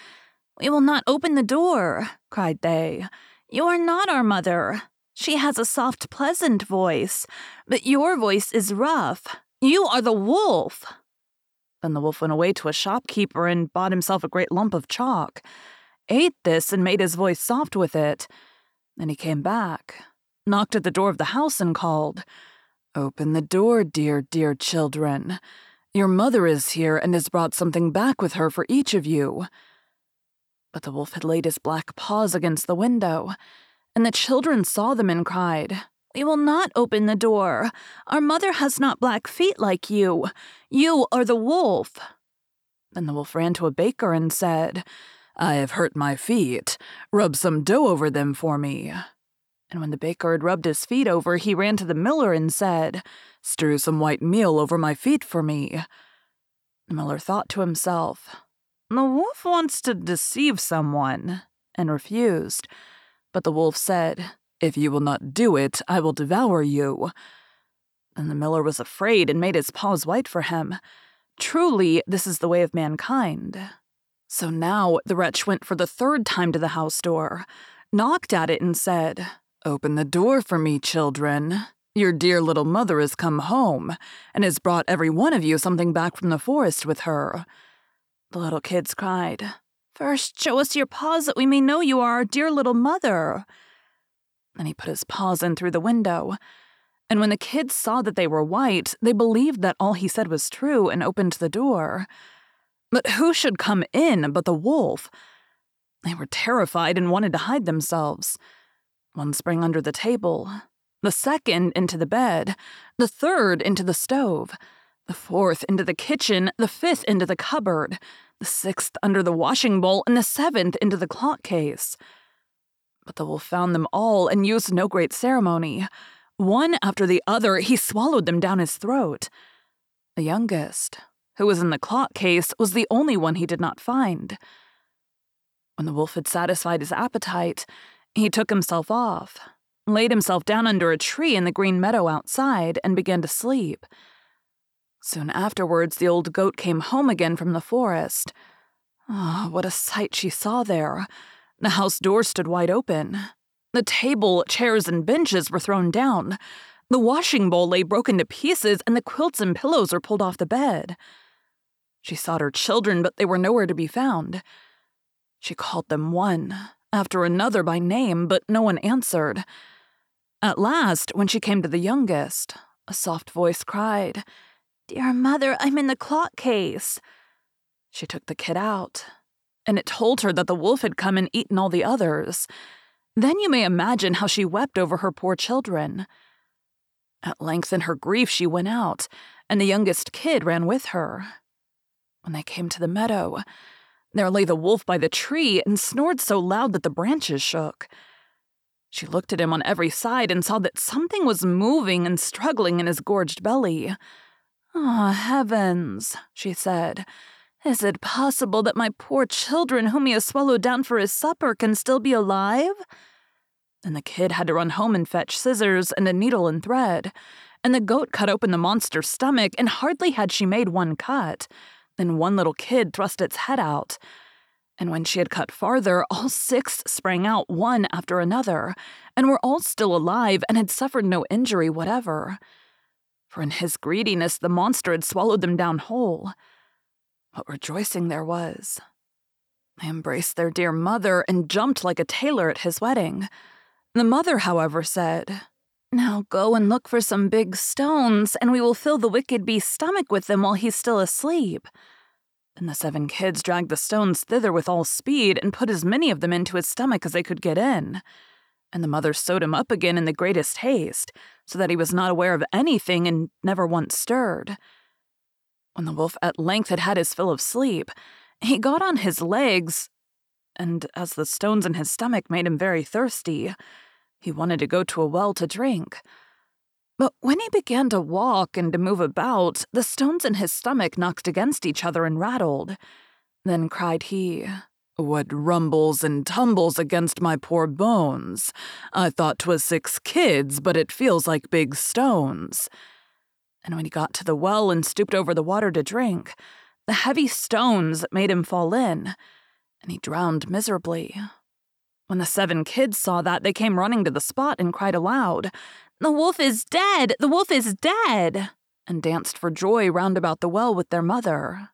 We 0.60 0.70
will 0.70 0.82
not 0.82 1.04
open 1.08 1.36
the 1.36 1.44
door, 1.44 2.10
cried 2.30 2.62
they. 2.62 3.06
You 3.50 3.66
are 3.66 3.78
not 3.78 4.10
our 4.10 4.24
mother. 4.24 4.84
She 5.14 5.38
has 5.38 5.58
a 5.58 5.66
soft, 5.66 6.10
pleasant 6.10 6.64
voice, 6.64 7.26
but 7.68 7.86
your 7.86 8.18
voice 8.18 8.52
is 8.52 8.74
rough. 8.74 9.28
You 9.62 9.86
are 9.86 10.02
the 10.02 10.12
wolf. 10.12 10.86
Then 11.82 11.94
the 11.94 12.02
wolf 12.02 12.22
went 12.22 12.34
away 12.34 12.52
to 12.54 12.68
a 12.68 12.74
shopkeeper 12.74 13.48
and 13.48 13.72
bought 13.72 13.92
himself 13.92 14.24
a 14.24 14.28
great 14.28 14.52
lump 14.52 14.74
of 14.74 14.88
chalk, 14.88 15.42
ate 16.10 16.36
this, 16.44 16.74
and 16.74 16.84
made 16.84 17.00
his 17.00 17.16
voice 17.16 17.40
soft 17.40 17.76
with 17.76 17.96
it. 17.96 18.28
Then 18.98 19.10
he 19.10 19.16
came 19.16 19.42
back, 19.42 20.04
knocked 20.46 20.76
at 20.76 20.84
the 20.84 20.92
door 20.92 21.10
of 21.10 21.18
the 21.18 21.26
house, 21.36 21.62
and 21.62 21.74
called, 21.74 22.24
Open 22.96 23.34
the 23.34 23.42
door, 23.42 23.84
dear, 23.84 24.22
dear 24.22 24.56
children. 24.56 25.40
Your 25.96 26.10
mother 26.10 26.46
is 26.46 26.72
here 26.72 26.98
and 26.98 27.14
has 27.14 27.30
brought 27.30 27.54
something 27.54 27.90
back 27.90 28.22
with 28.22 28.34
her 28.34 28.50
for 28.50 28.66
each 28.68 28.94
of 28.94 29.06
you. 29.06 29.48
But 30.74 30.84
the 30.84 30.92
wolf 30.92 31.14
had 31.14 31.24
laid 31.24 31.46
his 31.46 31.58
black 31.58 31.96
paws 31.96 32.36
against 32.36 32.68
the 32.68 32.76
window, 32.76 33.32
and 33.96 34.06
the 34.06 34.12
children 34.12 34.66
saw 34.66 34.94
them 34.94 35.10
and 35.10 35.26
cried, 35.26 35.84
we 36.14 36.26
will 36.26 36.36
not 36.36 36.70
open 36.76 37.06
the 37.06 37.16
door. 37.16 37.72
Our 38.08 38.20
mother 38.20 38.52
has 38.52 38.78
not 38.78 39.00
black 39.00 39.26
feet 39.26 39.58
like 39.58 39.90
you. 39.90 40.26
You 40.70 41.08
are 41.14 41.24
the 41.24 41.34
wolf. 41.34 41.98
Then 42.92 43.06
the 43.06 43.14
wolf 43.14 43.34
ran 43.34 43.54
to 43.54 43.66
a 43.66 43.72
baker 43.72 44.12
and 44.12 44.34
said, 44.34 44.84
I 45.38 45.54
have 45.56 45.72
hurt 45.72 45.96
my 45.96 46.18
feet. 46.18 46.78
Rub 47.14 47.38
some 47.38 47.64
dough 47.64 47.88
over 47.88 48.10
them 48.10 48.34
for 48.34 48.58
me. 48.58 48.94
And 49.72 49.82
when 49.82 49.90
the 49.90 49.98
baker 49.98 50.32
had 50.32 50.44
rubbed 50.44 50.66
his 50.66 50.86
feet 50.86 51.08
over, 51.08 51.38
he 51.38 51.56
ran 51.56 51.78
to 51.78 51.86
the 51.86 51.94
miller 51.94 52.34
and 52.34 52.54
said, 52.54 53.04
Strew 53.42 53.78
some 53.78 54.00
white 54.00 54.22
meal 54.22 54.60
over 54.60 54.78
my 54.78 54.94
feet 54.94 55.24
for 55.24 55.42
me. 55.42 55.84
The 56.88 56.94
miller 56.94 57.18
thought 57.18 57.50
to 57.50 57.62
himself, 57.62 58.36
The 58.90 59.04
wolf 59.04 59.44
wants 59.44 59.82
to 59.82 59.94
deceive 59.94 60.60
someone, 60.60 61.42
and 61.76 61.92
refused. 61.92 62.68
But 63.34 63.44
the 63.44 63.52
wolf 63.52 63.76
said, 63.76 64.32
if 64.62 64.78
you 64.78 64.92
will 64.92 65.02
not 65.02 65.34
do 65.34 65.56
it, 65.56 65.82
I 65.88 66.00
will 66.00 66.14
devour 66.14 66.62
you. 66.62 67.12
And 68.16 68.32
the 68.32 68.36
miller 68.36 68.64
was 68.64 68.80
afraid 68.80 69.30
and 69.30 69.40
made 69.40 69.56
his 69.56 69.72
paws 69.72 70.06
white 70.06 70.28
for 70.28 70.42
him. 70.42 70.76
Truly, 71.40 72.02
this 72.08 72.26
is 72.26 72.40
the 72.40 72.48
way 72.48 72.62
of 72.62 72.74
mankind. 72.74 73.60
So 74.28 74.50
now 74.50 75.00
the 75.06 75.16
wretch 75.16 75.46
went 75.46 75.66
for 75.66 75.76
the 75.76 75.88
third 75.88 76.26
time 76.26 76.52
to 76.54 76.60
the 76.60 76.70
house 76.70 77.02
door, 77.02 77.46
knocked 77.92 78.34
at 78.34 78.50
it, 78.50 78.62
and 78.62 78.76
said, 78.76 79.28
Open 79.68 79.96
the 79.96 80.06
door 80.06 80.44
for 80.44 80.60
me, 80.60 80.78
children. 80.78 81.60
Your 81.96 82.14
dear 82.14 82.40
little 82.40 82.66
mother 82.66 83.00
has 83.00 83.16
come 83.16 83.40
home 83.40 83.98
and 84.36 84.44
has 84.44 84.60
brought 84.60 84.86
every 84.88 85.10
one 85.10 85.34
of 85.34 85.44
you 85.44 85.58
something 85.58 85.92
back 85.92 86.16
from 86.16 86.30
the 86.30 86.38
forest 86.38 86.86
with 86.86 87.00
her. 87.00 87.48
The 88.30 88.38
little 88.38 88.62
kids 88.62 88.94
cried, 88.94 89.56
First, 89.96 90.40
show 90.40 90.60
us 90.60 90.76
your 90.76 90.86
paws 90.86 91.26
that 91.26 91.36
we 91.36 91.48
may 91.48 91.62
know 91.62 91.82
you 91.82 92.00
are 92.00 92.12
our 92.12 92.26
dear 92.26 92.52
little 92.52 92.76
mother. 92.76 93.44
Then 94.54 94.68
he 94.68 94.76
put 94.76 94.90
his 94.90 95.04
paws 95.04 95.42
in 95.42 95.56
through 95.56 95.72
the 95.72 95.80
window. 95.80 96.36
And 97.10 97.20
when 97.20 97.32
the 97.32 97.36
kids 97.36 97.74
saw 97.74 98.04
that 98.04 98.16
they 98.16 98.28
were 98.28 98.44
white, 98.44 98.94
they 99.02 99.14
believed 99.14 99.64
that 99.64 99.78
all 99.80 99.94
he 99.94 100.08
said 100.08 100.28
was 100.28 100.48
true 100.48 100.90
and 100.90 101.02
opened 101.02 101.34
the 101.34 101.50
door. 101.50 102.06
But 102.92 103.08
who 103.12 103.34
should 103.34 103.58
come 103.58 103.84
in 103.94 104.32
but 104.32 104.46
the 104.46 104.54
wolf? 104.54 105.10
They 106.04 106.14
were 106.14 106.28
terrified 106.28 107.00
and 107.00 107.10
wanted 107.10 107.32
to 107.32 107.40
hide 107.40 107.66
themselves. 107.66 108.38
One 109.16 109.32
sprang 109.32 109.64
under 109.64 109.80
the 109.80 109.94
table, 109.94 110.52
the 111.02 111.12
second 111.12 111.72
into 111.74 111.98
the 111.98 112.06
bed, 112.06 112.56
the 112.98 113.08
third 113.08 113.62
into 113.62 113.82
the 113.82 113.94
stove, 113.94 114.52
the 115.08 115.14
fourth 115.14 115.64
into 115.70 115.86
the 115.86 115.94
kitchen, 115.94 116.52
the 116.58 116.68
fifth 116.68 117.06
into 117.06 117.26
the 117.26 117.38
cupboard, 117.38 117.98
the 118.42 118.46
sixth 118.46 118.98
under 119.02 119.24
the 119.24 119.32
washing 119.32 119.80
bowl, 119.80 120.04
and 120.06 120.18
the 120.18 120.24
seventh 120.24 120.76
into 120.82 120.98
the 120.98 121.08
clock 121.08 121.44
case. 121.44 121.96
But 123.06 123.16
the 123.16 123.26
wolf 123.26 123.44
found 123.44 123.74
them 123.74 123.88
all 123.94 124.28
and 124.28 124.46
used 124.46 124.74
no 124.74 124.90
great 124.90 125.14
ceremony. 125.14 125.88
One 126.36 126.76
after 126.84 127.08
the 127.08 127.24
other, 127.26 127.60
he 127.60 127.78
swallowed 127.78 128.26
them 128.26 128.42
down 128.42 128.60
his 128.60 128.76
throat. 128.76 129.30
The 130.18 130.24
youngest, 130.24 130.98
who 131.38 131.46
was 131.46 131.62
in 131.62 131.70
the 131.70 131.80
clock 131.80 132.14
case, 132.14 132.54
was 132.60 132.74
the 132.74 132.88
only 132.92 133.16
one 133.16 133.36
he 133.36 133.46
did 133.46 133.62
not 133.62 133.80
find. 133.80 134.38
When 135.78 135.86
the 135.86 135.94
wolf 135.94 136.16
had 136.16 136.28
satisfied 136.28 136.82
his 136.82 136.92
appetite, 136.92 137.66
he 138.16 138.30
took 138.30 138.50
himself 138.50 138.90
off, 138.90 139.38
laid 139.86 140.10
himself 140.10 140.46
down 140.46 140.66
under 140.66 140.92
a 140.92 140.98
tree 140.98 141.36
in 141.36 141.44
the 141.44 141.52
green 141.52 141.80
meadow 141.80 142.08
outside, 142.08 142.80
and 142.84 142.96
began 142.96 143.22
to 143.22 143.28
sleep. 143.28 143.86
Soon 145.02 145.30
afterwards, 145.30 145.98
the 145.98 146.08
old 146.08 146.34
goat 146.34 146.58
came 146.58 146.80
home 146.80 147.10
again 147.10 147.36
from 147.36 147.54
the 147.54 147.62
forest. 147.62 148.34
Oh, 149.08 149.50
what 149.52 149.66
a 149.66 149.72
sight 149.72 150.16
she 150.16 150.30
saw 150.30 150.64
there! 150.64 151.06
The 151.60 151.70
house 151.70 152.00
door 152.00 152.24
stood 152.24 152.48
wide 152.48 152.72
open. 152.72 153.20
The 153.74 153.84
table, 153.84 154.44
chairs, 154.48 154.88
and 154.88 155.06
benches 155.06 155.52
were 155.52 155.60
thrown 155.60 155.92
down. 155.92 156.38
The 156.90 157.00
washing 157.00 157.50
bowl 157.50 157.68
lay 157.68 157.84
broken 157.84 158.18
to 158.18 158.26
pieces, 158.26 158.80
and 158.88 158.96
the 158.96 159.02
quilts 159.02 159.42
and 159.42 159.56
pillows 159.56 159.92
were 159.92 160.00
pulled 160.00 160.22
off 160.22 160.38
the 160.38 160.46
bed. 160.46 160.96
She 162.02 162.16
sought 162.16 162.42
her 162.42 162.52
children, 162.52 163.04
but 163.04 163.18
they 163.18 163.26
were 163.26 163.38
nowhere 163.38 163.68
to 163.68 163.76
be 163.76 163.88
found. 163.88 164.42
She 165.40 165.56
called 165.56 165.90
them 165.90 166.12
one 166.12 166.56
after 166.96 167.26
another 167.26 167.62
by 167.62 167.78
name, 167.78 168.28
but 168.28 168.44
no 168.50 168.62
one 168.62 168.80
answered. 168.80 169.44
At 170.42 170.58
last, 170.58 171.12
when 171.14 171.28
she 171.28 171.40
came 171.40 171.62
to 171.62 171.68
the 171.68 171.78
youngest, 171.78 172.56
a 172.88 172.94
soft 172.94 173.30
voice 173.30 173.64
cried, 173.64 174.24
Dear 174.88 175.14
mother, 175.14 175.58
I'm 175.60 175.78
in 175.78 175.88
the 175.88 175.96
clock 175.96 176.36
case. 176.36 177.00
She 177.92 178.08
took 178.08 178.26
the 178.26 178.36
kid 178.36 178.58
out 178.58 179.06
and 179.66 179.80
it 179.80 179.86
told 179.86 180.22
her 180.22 180.32
that 180.34 180.48
the 180.48 180.56
wolf 180.56 180.82
had 180.82 180.98
come 180.98 181.18
and 181.18 181.30
eaten 181.34 181.58
all 181.58 181.70
the 181.70 181.84
others. 181.84 182.48
Then 183.16 183.40
you 183.40 183.50
may 183.50 183.64
imagine 183.64 184.16
how 184.16 184.28
she 184.28 184.46
wept 184.46 184.78
over 184.78 184.98
her 184.98 185.12
poor 185.12 185.36
children. 185.36 186.06
At 187.24 187.42
length, 187.42 187.74
in 187.74 187.82
her 187.82 187.96
grief, 187.96 188.30
she 188.30 188.46
went 188.46 188.68
out, 188.68 189.08
and 189.50 189.60
the 189.60 189.66
youngest 189.66 190.12
kid 190.12 190.44
ran 190.44 190.66
with 190.66 190.88
her. 190.88 191.26
When 192.22 192.34
they 192.34 192.44
came 192.44 192.70
to 192.70 192.80
the 192.80 192.88
meadow, 192.88 193.40
there 194.20 194.30
lay 194.30 194.46
the 194.46 194.56
wolf 194.56 194.86
by 194.86 194.98
the 194.98 195.10
tree 195.10 195.62
and 195.66 195.80
snored 195.80 196.20
so 196.20 196.40
loud 196.40 196.74
that 196.74 196.84
the 196.84 196.90
branches 196.90 197.42
shook. 197.42 197.88
She 198.90 199.06
looked 199.06 199.34
at 199.34 199.42
him 199.42 199.52
on 199.52 199.62
every 199.66 199.90
side 199.90 200.32
and 200.32 200.44
saw 200.44 200.58
that 200.60 200.80
something 200.80 201.26
was 201.26 201.46
moving 201.46 202.06
and 202.06 202.20
struggling 202.20 202.80
in 202.80 202.88
his 202.88 203.02
gorged 203.02 203.44
belly. 203.44 203.94
Ah, 204.74 205.10
oh, 205.10 205.12
heavens, 205.12 206.16
she 206.34 206.54
said. 206.54 207.06
Is 207.66 207.84
it 207.84 208.00
possible 208.00 208.62
that 208.64 208.78
my 208.78 208.90
poor 208.98 209.26
children, 209.26 209.88
whom 209.88 210.06
he 210.06 210.14
has 210.14 210.24
swallowed 210.24 210.62
down 210.62 210.84
for 210.84 211.00
his 211.00 211.12
supper, 211.12 211.56
can 211.56 211.76
still 211.76 212.00
be 212.00 212.14
alive? 212.14 212.76
Then 213.84 213.94
the 213.94 214.02
kid 214.02 214.34
had 214.34 214.48
to 214.48 214.54
run 214.54 214.72
home 214.72 214.96
and 214.96 215.08
fetch 215.08 215.38
scissors 215.38 215.92
and 215.92 216.08
a 216.08 216.14
needle 216.14 216.48
and 216.48 216.64
thread, 216.64 217.12
and 217.64 217.74
the 217.74 217.80
goat 217.80 218.12
cut 218.12 218.30
open 218.30 218.52
the 218.52 218.58
monster's 218.58 219.10
stomach, 219.10 219.54
and 219.58 219.68
hardly 219.68 220.12
had 220.12 220.32
she 220.32 220.46
made 220.46 220.70
one 220.70 220.96
cut, 220.96 221.48
then 221.98 222.18
one 222.18 222.36
little 222.36 222.54
kid 222.54 222.94
thrust 222.94 223.22
its 223.22 223.36
head 223.36 223.60
out. 223.60 223.98
And 224.78 224.92
when 224.92 225.06
she 225.06 225.20
had 225.20 225.30
cut 225.30 225.52
farther, 225.52 226.06
all 226.12 226.30
six 226.30 226.84
sprang 226.86 227.26
out 227.26 227.50
one 227.50 227.88
after 227.92 228.20
another, 228.20 228.74
and 229.16 229.28
were 229.28 229.40
all 229.42 229.60
still 229.60 229.96
alive 229.96 230.44
and 230.50 230.58
had 230.58 230.70
suffered 230.70 231.06
no 231.06 231.26
injury 231.30 231.70
whatever. 231.70 232.40
For 233.28 233.42
in 233.42 233.52
his 233.52 233.78
greediness, 233.78 234.38
the 234.38 234.50
monster 234.50 234.92
had 234.92 235.04
swallowed 235.04 235.42
them 235.42 235.56
down 235.56 235.78
whole. 235.78 236.32
What 237.34 237.50
rejoicing 237.50 238.08
there 238.08 238.24
was! 238.24 238.80
They 239.82 239.90
embraced 239.90 240.38
their 240.38 240.50
dear 240.50 240.72
mother 240.72 241.26
and 241.28 241.50
jumped 241.50 241.84
like 241.84 242.00
a 242.00 242.06
tailor 242.06 242.50
at 242.50 242.60
his 242.60 242.80
wedding. 242.80 243.28
The 243.94 244.06
mother, 244.06 244.40
however, 244.40 244.84
said, 244.84 245.42
Now 245.96 246.26
go 246.28 246.56
and 246.56 246.68
look 246.68 246.90
for 246.90 247.00
some 247.00 247.30
big 247.30 247.56
stones, 247.56 248.36
and 248.42 248.52
we 248.52 248.60
will 248.60 248.74
fill 248.74 248.98
the 248.98 249.08
wicked 249.08 249.46
beast's 249.46 249.72
stomach 249.72 250.12
with 250.12 250.28
them 250.28 250.42
while 250.42 250.56
he's 250.56 250.76
still 250.76 251.00
asleep. 251.00 251.70
And 252.58 252.68
the 252.68 252.76
seven 252.76 253.08
kids 253.08 253.42
dragged 253.42 253.70
the 253.70 253.78
stones 253.78 254.26
thither 254.26 254.52
with 254.52 254.68
all 254.68 254.84
speed 254.84 255.40
and 255.42 255.54
put 255.54 255.70
as 255.70 255.86
many 255.86 256.12
of 256.12 256.20
them 256.20 256.34
into 256.34 256.58
his 256.58 256.68
stomach 256.68 257.06
as 257.06 257.14
they 257.14 257.24
could 257.24 257.42
get 257.42 257.58
in. 257.58 258.02
And 258.74 258.84
the 258.84 258.90
mother 258.90 259.14
sewed 259.14 259.42
him 259.42 259.56
up 259.56 259.72
again 259.72 259.98
in 259.98 260.04
the 260.04 260.12
greatest 260.12 260.58
haste, 260.58 261.14
so 261.46 261.58
that 261.58 261.70
he 261.70 261.78
was 261.78 261.94
not 261.94 262.12
aware 262.12 262.34
of 262.34 262.44
anything 262.52 263.08
and 263.08 263.30
never 263.42 263.66
once 263.66 263.98
stirred. 263.98 264.58
When 265.76 265.86
the 265.86 265.94
wolf 265.94 266.18
at 266.22 266.38
length 266.38 266.68
had 266.68 266.82
had 266.82 266.98
his 266.98 267.14
fill 267.14 267.32
of 267.32 267.40
sleep, 267.40 267.90
he 268.42 268.60
got 268.60 268.82
on 268.82 268.98
his 268.98 269.22
legs, 269.22 269.90
and 270.58 270.88
as 270.94 271.14
the 271.14 271.26
stones 271.26 271.66
in 271.66 271.76
his 271.76 271.90
stomach 271.90 272.30
made 272.30 272.46
him 272.46 272.58
very 272.58 272.84
thirsty, 272.84 273.56
he 274.26 274.32
wanted 274.32 274.58
to 274.60 274.68
go 274.68 274.84
to 274.84 275.02
a 275.02 275.06
well 275.06 275.34
to 275.36 275.46
drink. 275.46 276.02
But 276.98 277.14
when 277.22 277.40
he 277.40 277.48
began 277.52 277.90
to 277.90 278.02
walk 278.02 278.58
and 278.58 278.74
to 278.74 278.80
move 278.80 279.00
about, 279.00 279.66
the 279.72 279.84
stones 279.84 280.26
in 280.26 280.36
his 280.36 280.52
stomach 280.52 280.98
knocked 280.98 281.28
against 281.28 281.66
each 281.66 281.86
other 281.86 282.06
and 282.06 282.20
rattled. 282.20 282.76
Then 283.44 283.70
cried 283.70 284.04
he, 284.04 284.48
What 284.96 285.28
rumbles 285.32 286.04
and 286.04 286.26
tumbles 286.26 286.80
against 286.80 287.22
my 287.22 287.38
poor 287.38 287.68
bones? 287.68 288.52
I 288.94 289.12
thought 289.12 289.38
'twas 289.38 289.64
six 289.64 290.00
kids, 290.00 290.60
but 290.60 290.76
it 290.76 290.92
feels 290.92 291.28
like 291.28 291.52
big 291.52 291.76
stones. 291.76 292.68
And 293.64 293.76
when 293.76 293.86
he 293.86 293.92
got 293.92 294.12
to 294.16 294.24
the 294.24 294.36
well 294.36 294.72
and 294.72 294.84
stooped 294.84 295.14
over 295.14 295.36
the 295.36 295.44
water 295.44 295.70
to 295.72 295.84
drink, 295.84 296.34
the 296.88 296.94
heavy 296.94 297.28
stones 297.28 298.06
made 298.12 298.32
him 298.32 298.44
fall 298.44 298.74
in, 298.74 299.14
and 299.84 299.92
he 299.92 300.00
drowned 300.00 300.50
miserably. 300.50 301.16
When 302.08 302.20
the 302.20 302.26
seven 302.26 302.64
kids 302.64 303.00
saw 303.00 303.22
that, 303.24 303.44
they 303.44 303.54
came 303.54 303.80
running 303.80 304.04
to 304.04 304.12
the 304.12 304.22
spot 304.22 304.58
and 304.60 304.74
cried 304.74 304.96
aloud, 304.96 305.52
the 306.02 306.12
wolf 306.12 306.40
is 306.40 306.66
dead! 306.66 307.16
The 307.20 307.28
wolf 307.28 307.50
is 307.52 307.74
dead! 307.74 308.50
and 308.88 309.02
danced 309.02 309.38
for 309.38 309.50
joy 309.50 309.90
round 309.90 310.18
about 310.18 310.42
the 310.42 310.50
well 310.50 310.76
with 310.76 310.90
their 310.90 311.02
mother. 311.02 311.70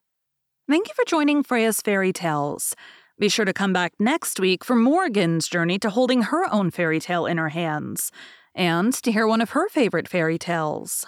Thank 0.69 0.87
you 0.87 0.93
for 0.93 1.03
joining 1.05 1.43
Freya's 1.43 1.81
Fairy 1.81 2.13
Tales. 2.13 2.75
Be 3.19 3.27
sure 3.27 3.45
to 3.45 3.53
come 3.53 3.73
back 3.73 3.93
next 3.99 4.39
week 4.39 4.63
for 4.63 4.75
Morgan's 4.75 5.47
journey 5.47 5.77
to 5.79 5.89
holding 5.89 6.21
her 6.23 6.51
own 6.53 6.71
fairy 6.71 6.99
tale 6.99 7.25
in 7.25 7.37
her 7.37 7.49
hands, 7.49 8.11
and 8.55 8.93
to 8.93 9.11
hear 9.11 9.27
one 9.27 9.41
of 9.41 9.49
her 9.49 9.67
favorite 9.69 10.07
fairy 10.07 10.37
tales. 10.37 11.05